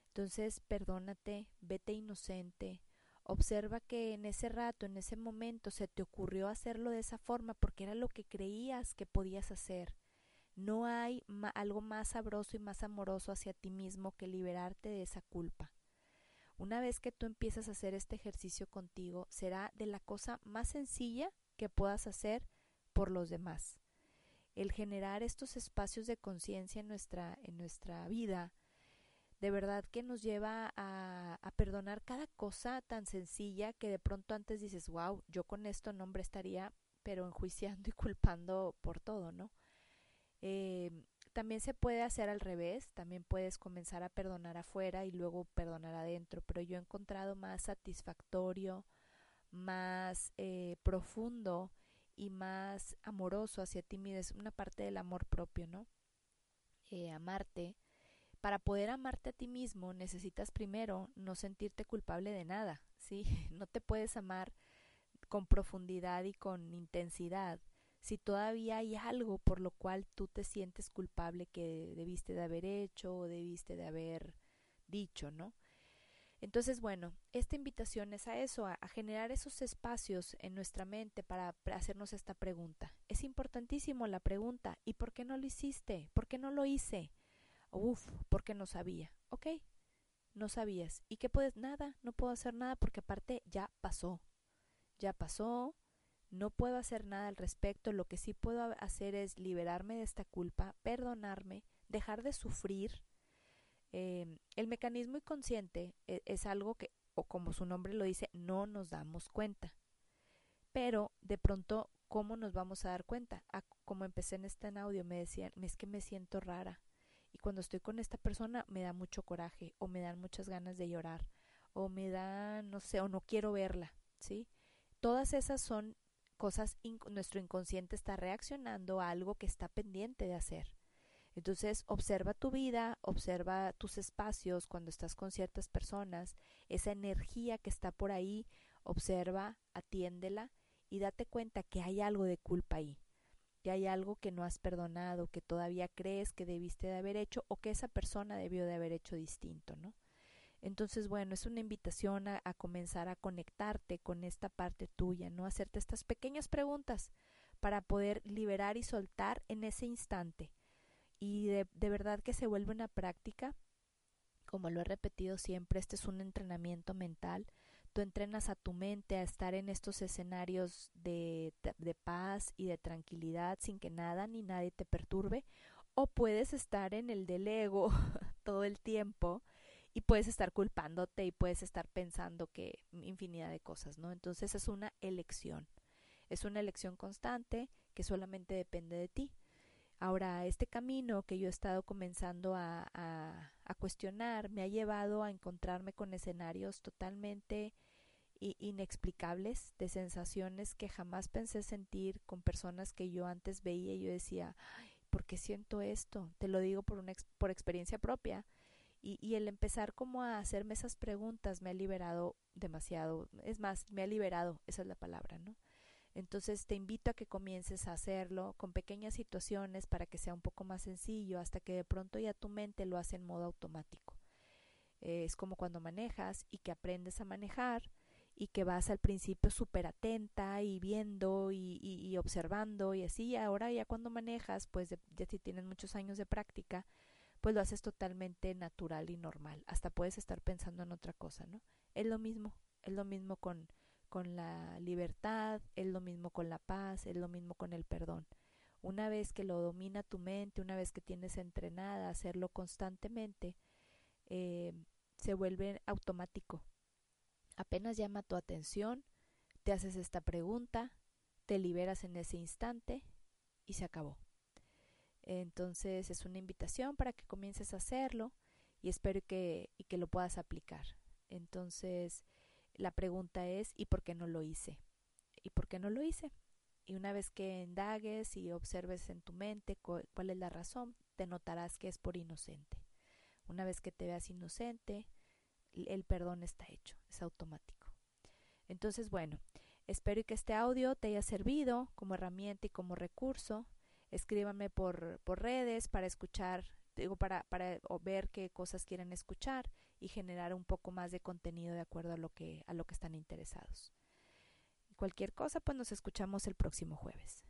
Entonces, 0.09 0.61
perdónate, 0.61 1.49
vete 1.59 1.93
inocente, 1.93 2.83
observa 3.23 3.79
que 3.79 4.13
en 4.13 4.25
ese 4.25 4.47
rato, 4.47 4.85
en 4.85 4.95
ese 4.95 5.15
momento, 5.15 5.71
se 5.71 5.87
te 5.87 6.03
ocurrió 6.03 6.49
hacerlo 6.49 6.91
de 6.91 6.99
esa 6.99 7.17
forma 7.17 7.55
porque 7.55 7.83
era 7.83 7.95
lo 7.95 8.07
que 8.07 8.25
creías 8.25 8.93
que 8.93 9.07
podías 9.07 9.51
hacer. 9.51 9.95
No 10.55 10.85
hay 10.85 11.23
algo 11.55 11.81
más 11.81 12.09
sabroso 12.09 12.57
y 12.57 12.59
más 12.59 12.83
amoroso 12.83 13.31
hacia 13.31 13.53
ti 13.53 13.71
mismo 13.71 14.11
que 14.11 14.27
liberarte 14.27 14.89
de 14.89 15.03
esa 15.03 15.21
culpa. 15.21 15.71
Una 16.57 16.81
vez 16.81 16.99
que 16.99 17.11
tú 17.11 17.25
empiezas 17.25 17.67
a 17.67 17.71
hacer 17.71 17.93
este 17.93 18.15
ejercicio 18.15 18.67
contigo, 18.67 19.25
será 19.29 19.71
de 19.75 19.87
la 19.87 19.99
cosa 19.99 20.39
más 20.43 20.69
sencilla 20.69 21.31
que 21.57 21.69
puedas 21.69 22.05
hacer 22.05 22.47
por 22.93 23.09
los 23.09 23.29
demás 23.29 23.81
el 24.55 24.71
generar 24.71 25.23
estos 25.23 25.55
espacios 25.55 26.07
de 26.07 26.17
conciencia 26.17 26.81
en 26.81 26.87
nuestra, 26.87 27.37
en 27.43 27.57
nuestra 27.57 28.07
vida, 28.07 28.51
de 29.39 29.49
verdad 29.49 29.85
que 29.85 30.03
nos 30.03 30.21
lleva 30.21 30.71
a, 30.75 31.39
a, 31.41 31.51
perdonar 31.51 32.03
cada 32.03 32.27
cosa 32.27 32.81
tan 32.81 33.05
sencilla 33.05 33.73
que 33.73 33.89
de 33.89 33.97
pronto 33.97 34.35
antes 34.35 34.61
dices, 34.61 34.87
wow, 34.89 35.23
yo 35.27 35.43
con 35.43 35.65
esto 35.65 35.93
no 35.93 36.03
hombre 36.03 36.21
estaría, 36.21 36.73
pero 37.01 37.25
enjuiciando 37.25 37.89
y 37.89 37.93
culpando 37.93 38.75
por 38.81 38.99
todo, 38.99 39.31
¿no? 39.31 39.49
Eh, 40.41 40.91
también 41.33 41.61
se 41.61 41.73
puede 41.73 42.01
hacer 42.01 42.29
al 42.29 42.39
revés, 42.39 42.89
también 42.93 43.23
puedes 43.23 43.57
comenzar 43.57 44.03
a 44.03 44.09
perdonar 44.09 44.57
afuera 44.57 45.05
y 45.05 45.11
luego 45.11 45.45
perdonar 45.53 45.95
adentro, 45.95 46.41
pero 46.41 46.61
yo 46.61 46.77
he 46.77 46.81
encontrado 46.81 47.35
más 47.35 47.63
satisfactorio, 47.63 48.85
más 49.51 50.33
eh, 50.37 50.75
profundo 50.83 51.71
y 52.15 52.29
más 52.29 52.95
amoroso 53.03 53.61
hacia 53.61 53.81
ti 53.81 53.97
mismo, 53.97 54.19
es 54.19 54.31
una 54.31 54.51
parte 54.51 54.83
del 54.83 54.97
amor 54.97 55.25
propio, 55.25 55.67
¿no? 55.67 55.87
Eh, 56.89 57.11
amarte. 57.11 57.77
Para 58.41 58.59
poder 58.59 58.89
amarte 58.89 59.29
a 59.29 59.33
ti 59.33 59.47
mismo 59.47 59.93
necesitas 59.93 60.51
primero 60.51 61.09
no 61.15 61.35
sentirte 61.35 61.85
culpable 61.85 62.31
de 62.31 62.43
nada, 62.43 62.81
¿sí? 62.97 63.23
No 63.51 63.67
te 63.67 63.79
puedes 63.79 64.17
amar 64.17 64.51
con 65.29 65.45
profundidad 65.45 66.23
y 66.23 66.33
con 66.33 66.73
intensidad 66.73 67.59
si 68.01 68.17
todavía 68.17 68.77
hay 68.77 68.95
algo 68.95 69.37
por 69.37 69.59
lo 69.59 69.71
cual 69.71 70.05
tú 70.15 70.27
te 70.27 70.43
sientes 70.43 70.89
culpable 70.89 71.45
que 71.45 71.93
debiste 71.95 72.33
de 72.33 72.41
haber 72.41 72.65
hecho 72.65 73.15
o 73.15 73.27
debiste 73.27 73.75
de 73.75 73.85
haber 73.85 74.35
dicho, 74.87 75.31
¿no? 75.31 75.53
Entonces, 76.41 76.81
bueno, 76.81 77.13
esta 77.33 77.55
invitación 77.55 78.13
es 78.13 78.27
a 78.27 78.39
eso, 78.39 78.65
a, 78.65 78.75
generar 78.87 79.31
esos 79.31 79.61
espacios 79.61 80.35
en 80.39 80.55
nuestra 80.55 80.85
mente 80.85 81.21
para, 81.21 81.55
hacernos 81.71 82.13
esta 82.13 82.33
pregunta. 82.33 82.95
Es 83.07 83.23
importantísimo 83.23 84.07
la 84.07 84.19
pregunta, 84.19 84.79
¿y 84.83 84.93
por 84.93 85.13
qué 85.13 85.23
no 85.23 85.37
lo 85.37 85.45
hiciste? 85.45 86.09
¿Por 86.13 86.25
qué 86.25 86.39
no 86.39 86.49
lo 86.49 86.65
hice? 86.65 87.13
Uf, 87.69 88.07
porque 88.27 88.55
no 88.55 88.65
sabía. 88.65 89.13
Ok, 89.29 89.47
no 90.33 90.49
sabías. 90.49 91.03
¿Y 91.07 91.17
qué 91.17 91.29
puedes? 91.29 91.55
Nada, 91.57 91.95
no 92.01 92.11
puedo 92.11 92.33
hacer 92.33 92.55
nada 92.55 92.75
porque 92.75 93.01
aparte 93.01 93.43
ya 93.45 93.69
pasó. 93.79 94.19
Ya 94.97 95.13
pasó, 95.13 95.75
no 96.31 96.49
puedo 96.49 96.77
hacer 96.77 97.05
nada 97.05 97.27
al 97.27 97.35
respecto. 97.35 97.91
Lo 97.91 98.05
que 98.05 98.17
sí 98.17 98.33
puedo 98.33 98.75
hacer 98.79 99.15
es 99.15 99.37
liberarme 99.37 99.97
de 99.97 100.03
esta 100.03 100.25
culpa, 100.25 100.75
perdonarme, 100.81 101.63
dejar 101.87 102.23
de 102.23 102.33
sufrir 102.33 103.03
Em, 103.93 104.39
el 104.55 104.67
mecanismo 104.67 105.17
inconsciente 105.17 105.95
e, 106.07 106.21
es, 106.25 106.45
algo 106.45 106.75
que, 106.75 106.91
o 107.13 107.25
como 107.25 107.51
su 107.51 107.65
nombre 107.65 107.93
lo 107.93 108.05
dice, 108.05 108.29
no 108.33 108.65
nos 108.65 108.89
damos 108.89 109.27
cuenta. 109.29 109.73
Pero 110.71 111.11
de 111.21 111.37
pronto, 111.37 111.91
¿cómo 112.07 112.37
nos 112.37 112.53
vamos 112.53 112.85
a 112.85 112.89
dar 112.89 113.05
cuenta? 113.05 113.43
Ah, 113.51 113.63
como 113.83 114.05
empecé 114.05 114.35
en 114.35 114.45
este 114.45 114.67
audio, 114.79 115.03
me 115.03 115.17
decían, 115.17 115.51
es 115.61 115.75
que 115.75 115.87
me 115.87 115.99
siento 116.01 116.39
rara. 116.39 116.81
Y 117.33 117.37
cuando 117.39 117.61
estoy 117.61 117.81
con 117.81 117.99
esta 117.99 118.17
persona 118.17 118.65
me 118.69 118.81
da 118.81 118.93
mucho 118.93 119.23
coraje, 119.23 119.75
o 119.77 119.87
me 119.87 120.01
dan 120.01 120.19
muchas 120.19 120.47
ganas 120.47 120.77
de 120.77 120.87
llorar, 120.87 121.27
o 121.73 121.89
me 121.89 122.09
da, 122.09 122.61
no 122.61 122.79
sé, 122.79 123.01
o 123.01 123.09
no 123.09 123.21
quiero 123.21 123.51
verla, 123.53 123.93
¿sí? 124.19 124.47
Todas 125.01 125.33
esas 125.33 125.61
son 125.61 125.97
cosas, 126.41 126.75
nuestro 127.11 127.39
inconsciente 127.39 127.95
está 127.95 128.15
reaccionando 128.15 128.99
a 128.99 129.11
algo 129.11 129.35
que 129.35 129.45
está 129.45 129.67
pendiente 129.67 130.25
de 130.25 130.33
hacer. 130.33 130.73
Entonces, 131.35 131.83
observa 131.85 132.33
tu 132.33 132.49
vida, 132.49 132.97
observa 133.01 133.73
tus 133.73 133.99
espacios 133.99 134.65
cuando 134.65 134.89
estás 134.89 135.13
con 135.13 135.29
ciertas 135.29 135.67
personas, 135.67 136.35
esa 136.67 136.93
energía 136.93 137.59
que 137.59 137.69
está 137.69 137.91
por 137.91 138.11
ahí, 138.11 138.47
observa, 138.81 139.59
atiéndela 139.75 140.49
y 140.89 140.97
date 140.97 141.27
cuenta 141.27 141.61
que 141.61 141.83
hay 141.83 142.01
algo 142.01 142.23
de 142.23 142.39
culpa 142.39 142.77
ahí, 142.77 142.97
que 143.61 143.69
hay 143.69 143.85
algo 143.85 144.15
que 144.15 144.31
no 144.31 144.43
has 144.43 144.57
perdonado, 144.57 145.27
que 145.27 145.41
todavía 145.41 145.89
crees 145.89 146.33
que 146.33 146.47
debiste 146.47 146.87
de 146.87 146.97
haber 146.97 147.17
hecho 147.17 147.45
o 147.49 147.57
que 147.57 147.69
esa 147.69 147.87
persona 147.87 148.35
debió 148.35 148.65
de 148.65 148.73
haber 148.73 148.93
hecho 148.93 149.15
distinto, 149.15 149.75
¿no? 149.75 149.93
Entonces, 150.61 151.07
bueno, 151.07 151.33
es 151.33 151.45
una 151.45 151.59
invitación 151.59 152.27
a, 152.27 152.41
comenzar 152.53 153.09
a 153.09 153.15
conectarte 153.15 153.99
con 153.99 154.23
esta 154.23 154.47
parte 154.49 154.87
tuya, 154.87 155.29
¿no? 155.29 155.45
Hacerte 155.45 155.79
estas 155.79 156.03
pequeñas 156.03 156.47
preguntas 156.47 157.11
para 157.59 157.81
poder 157.81 158.21
liberar 158.25 158.77
y 158.77 158.83
soltar 158.83 159.43
en 159.47 159.63
ese 159.63 159.85
instante 159.85 160.51
y 161.19 161.47
de, 161.47 161.67
de 161.73 161.89
verdad 161.89 162.19
que 162.19 162.33
se 162.33 162.47
vuelve 162.47 162.71
una 162.71 162.87
práctica, 162.87 163.55
como 164.45 164.69
lo 164.69 164.81
he 164.81 164.83
repetido 164.83 165.37
siempre, 165.37 165.79
este 165.79 165.95
es 165.95 166.05
un 166.05 166.19
entrenamiento 166.19 166.93
mental. 166.93 167.47
Tú 167.93 168.01
entrenas 168.01 168.49
a 168.49 168.55
tu 168.55 168.73
mente 168.73 169.17
a 169.17 169.21
estar 169.21 169.53
en 169.53 169.69
estos 169.69 170.01
escenarios 170.01 170.91
de, 170.95 171.53
de 171.77 171.93
paz 171.93 172.53
y 172.57 172.65
de 172.65 172.77
tranquilidad 172.77 173.59
sin 173.61 173.79
que 173.79 173.89
nada 173.89 174.27
ni 174.27 174.41
nadie 174.41 174.71
te 174.71 174.83
perturbe, 174.83 175.45
o 175.93 176.07
puedes 176.07 176.53
estar 176.53 176.93
en 176.93 177.09
el 177.09 177.25
del 177.25 177.47
ego 177.47 177.91
todo 178.43 178.63
el 178.63 178.79
tiempo 178.79 179.43
y 179.93 180.01
puedes 180.01 180.27
estar 180.27 180.51
culpándote 180.51 181.25
y 181.25 181.31
puedes 181.31 181.63
estar 181.63 181.87
pensando 181.87 182.47
que 182.47 182.79
infinidad 182.91 183.49
de 183.49 183.59
cosas, 183.59 183.97
¿no? 183.97 184.11
Entonces 184.11 184.55
es 184.55 184.67
una 184.67 184.93
elección. 185.01 185.67
Es 186.29 186.45
una 186.45 186.61
elección 186.61 186.95
constante 186.95 187.69
que 187.93 188.03
solamente 188.03 188.53
depende 188.55 188.95
de 188.95 189.09
ti. 189.09 189.31
Ahora, 189.99 190.45
este 190.47 190.65
camino 190.65 191.23
que 191.23 191.37
yo 191.37 191.47
he 191.47 191.49
estado 191.49 191.83
comenzando 191.83 192.55
a, 192.55 192.89
a, 192.93 193.75
cuestionar 193.75 194.49
me 194.49 194.61
ha 194.61 194.67
llevado 194.67 195.23
a 195.23 195.29
encontrarme 195.29 195.93
con 195.93 196.13
escenarios 196.13 196.81
totalmente 196.81 197.73
inexplicables, 198.39 199.75
de 199.77 199.87
sensaciones 199.87 200.73
que 200.73 200.89
jamás 200.89 201.27
pensé 201.27 201.61
sentir 201.61 202.19
con 202.25 202.41
personas 202.41 202.93
que 202.93 203.11
yo 203.11 203.27
antes 203.27 203.61
veía 203.61 203.93
y 203.93 204.01
yo 204.01 204.09
decía, 204.09 204.55
¿por 205.11 205.23
qué 205.23 205.37
siento 205.37 205.81
esto? 205.81 206.31
Te 206.39 206.47
lo 206.47 206.59
digo 206.59 206.81
por, 206.81 206.97
una 206.97 207.13
por 207.37 207.51
experiencia 207.51 207.99
propia. 207.99 208.45
Y, 209.03 209.35
el 209.35 209.47
empezar 209.47 209.93
como 209.93 210.21
a 210.21 210.37
hacerme 210.37 210.75
esas 210.75 210.95
preguntas 210.95 211.61
me 211.63 211.71
ha 211.71 211.73
liberado 211.73 212.35
demasiado. 212.53 213.27
Es 213.43 213.59
más, 213.59 213.87
me 213.89 214.03
ha 214.03 214.07
liberado, 214.07 214.59
esa 214.67 214.83
es 214.83 214.87
la 214.87 214.95
palabra, 214.95 215.39
¿no? 215.39 215.55
Entonces 216.13 216.67
te 216.67 216.75
invito 216.75 217.09
a 217.09 217.13
que 217.13 217.25
comiences 217.25 217.87
a 217.87 217.93
hacerlo 217.93 218.53
con 218.57 218.73
pequeñas 218.73 219.15
situaciones 219.15 219.87
para 219.87 220.05
que 220.05 220.17
sea 220.17 220.33
un 220.33 220.41
poco 220.41 220.65
más 220.65 220.83
sencillo 220.83 221.39
hasta 221.39 221.59
que 221.61 221.73
de 221.73 221.83
pronto 221.83 222.19
ya 222.19 222.33
tu 222.33 222.49
mente 222.49 222.85
lo 222.85 222.97
hace 222.97 223.15
en 223.15 223.25
modo 223.25 223.45
automático. 223.45 224.19
es 224.99 225.35
como 225.35 225.55
cuando 225.55 225.79
manejas 225.81 226.45
y 226.51 226.59
que 226.59 226.71
aprendes 226.71 227.21
a 227.21 227.25
manejar 227.25 227.89
y 228.35 228.47
que 228.47 228.63
vas 228.63 228.89
al 228.89 228.97
principio 228.99 229.49
súper 229.51 229.87
atenta 229.87 230.61
y 230.61 230.79
viendo 230.79 231.51
y, 231.51 231.79
y, 231.81 232.17
observando 232.17 232.93
y 232.93 233.03
así. 233.03 233.35
Ahora 233.35 233.71
ya 233.71 233.85
cuando 233.85 234.09
manejas, 234.09 234.67
pues 234.67 234.89
ya 234.89 235.25
si 235.25 235.39
tienes 235.39 235.65
muchos 235.65 235.95
años 235.95 236.17
de 236.17 236.25
práctica, 236.25 236.85
pues 237.41 237.55
lo 237.55 237.61
haces 237.61 237.81
totalmente 237.81 238.53
natural 238.53 239.09
y 239.09 239.17
normal. 239.17 239.63
Hasta 239.67 239.89
puedes 239.89 240.17
estar 240.17 240.41
pensando 240.41 240.83
en 240.83 240.91
otra 240.91 241.13
cosa, 241.13 241.45
¿no? 241.47 241.61
Es 241.95 242.05
lo 242.05 242.19
mismo, 242.19 242.53
es 242.83 242.93
lo 242.93 243.03
mismo 243.03 243.35
con, 243.35 243.67
con 244.09 244.35
la 244.35 244.79
libertad, 244.79 245.61
es 245.75 245.87
lo 245.87 246.01
mismo 246.01 246.29
con 246.29 246.49
la 246.49 246.59
paz, 246.59 247.07
es 247.07 247.15
lo 247.15 247.27
mismo 247.27 247.55
con 247.55 247.73
el 247.73 247.83
perdón. 247.83 248.27
Una 248.83 249.09
vez 249.09 249.33
que 249.33 249.43
lo 249.43 249.59
domina 249.59 250.03
tu 250.03 250.19
mente, 250.19 250.61
una 250.61 250.75
vez 250.75 250.91
que 250.91 251.01
tienes 251.01 251.37
entrenada 251.37 252.07
a 252.07 252.11
hacerlo 252.11 252.49
constantemente, 252.49 253.55
eh, 254.27 254.73
se 255.17 255.33
vuelve 255.33 255.81
automático. 255.85 256.63
Apenas 257.55 257.97
llama 257.97 258.23
tu 258.23 258.35
atención, 258.35 259.03
te 259.63 259.71
haces 259.71 259.95
esta 259.95 260.21
pregunta, 260.21 260.91
te 261.45 261.59
liberas 261.59 262.03
en 262.03 262.15
ese 262.15 262.37
instante 262.37 263.03
y 263.65 263.73
se 263.73 263.85
acabó. 263.85 264.17
Entonces 265.23 266.09
es 266.09 266.25
una 266.25 266.39
invitación 266.39 266.95
para 266.95 267.13
que 267.13 267.25
comiences 267.25 267.73
a 267.73 267.77
hacerlo 267.77 268.33
y 268.81 268.89
espero 268.89 269.21
que, 269.25 269.69
y 269.77 269.83
que 269.85 269.97
lo 269.97 270.07
puedas 270.07 270.37
aplicar. 270.37 270.85
Entonces 271.29 272.25
la 272.75 272.91
pregunta 272.91 273.47
es 273.47 273.73
¿y 273.75 273.85
por 273.85 274.01
qué 274.01 274.15
no 274.15 274.27
lo 274.27 274.43
hice? 274.43 274.79
¿Y 275.43 275.51
por 275.51 275.67
qué 275.67 275.79
no 275.79 275.89
lo 275.89 276.01
hice? 276.03 276.33
Y 276.85 276.95
una 276.95 277.13
vez 277.13 277.31
que 277.31 277.61
indagues 277.61 278.35
y 278.35 278.51
observes 278.51 279.09
en 279.09 279.21
tu 279.21 279.33
mente 279.33 279.75
cuál 279.75 280.29
es 280.29 280.37
la 280.37 280.49
razón, 280.49 280.95
te 281.15 281.27
notarás 281.27 281.77
que 281.77 281.87
es 281.87 281.97
por 281.97 282.17
inocente. 282.17 282.83
Una 283.47 283.65
vez 283.65 283.81
que 283.81 283.91
te 283.91 284.05
veas 284.05 284.29
inocente, 284.29 285.07
el 285.73 286.03
perdón 286.03 286.43
está 286.43 286.65
hecho, 286.67 286.97
es 287.09 287.21
automático. 287.21 287.87
Entonces, 288.67 289.09
bueno, 289.09 289.39
espero 289.87 290.23
que 290.23 290.33
este 290.33 290.53
audio 290.53 290.95
te 290.95 291.09
haya 291.09 291.21
servido 291.21 291.91
como 291.95 292.15
herramienta 292.15 292.67
y 292.67 292.69
como 292.69 292.95
recurso 292.95 293.65
escríbanme 294.11 294.69
por, 294.69 295.19
por 295.23 295.41
redes 295.41 295.87
para 295.87 296.07
escuchar, 296.07 296.63
digo, 296.95 297.15
para, 297.15 297.43
para 297.49 297.79
ver 298.01 298.29
qué 298.29 298.49
cosas 298.49 298.85
quieren 298.85 299.11
escuchar 299.11 299.71
y 299.99 300.07
generar 300.07 300.53
un 300.53 300.63
poco 300.63 300.91
más 300.91 301.11
de 301.11 301.19
contenido 301.19 301.73
de 301.73 301.81
acuerdo 301.81 302.13
a 302.13 302.17
lo 302.17 302.29
que, 302.29 302.63
a 302.67 302.73
lo 302.73 302.85
que 302.85 302.93
están 302.93 303.15
interesados. 303.15 303.91
Cualquier 304.95 305.33
cosa, 305.33 305.59
pues 305.59 305.77
nos 305.77 305.91
escuchamos 305.91 306.47
el 306.47 306.55
próximo 306.55 306.95
jueves. 306.95 307.43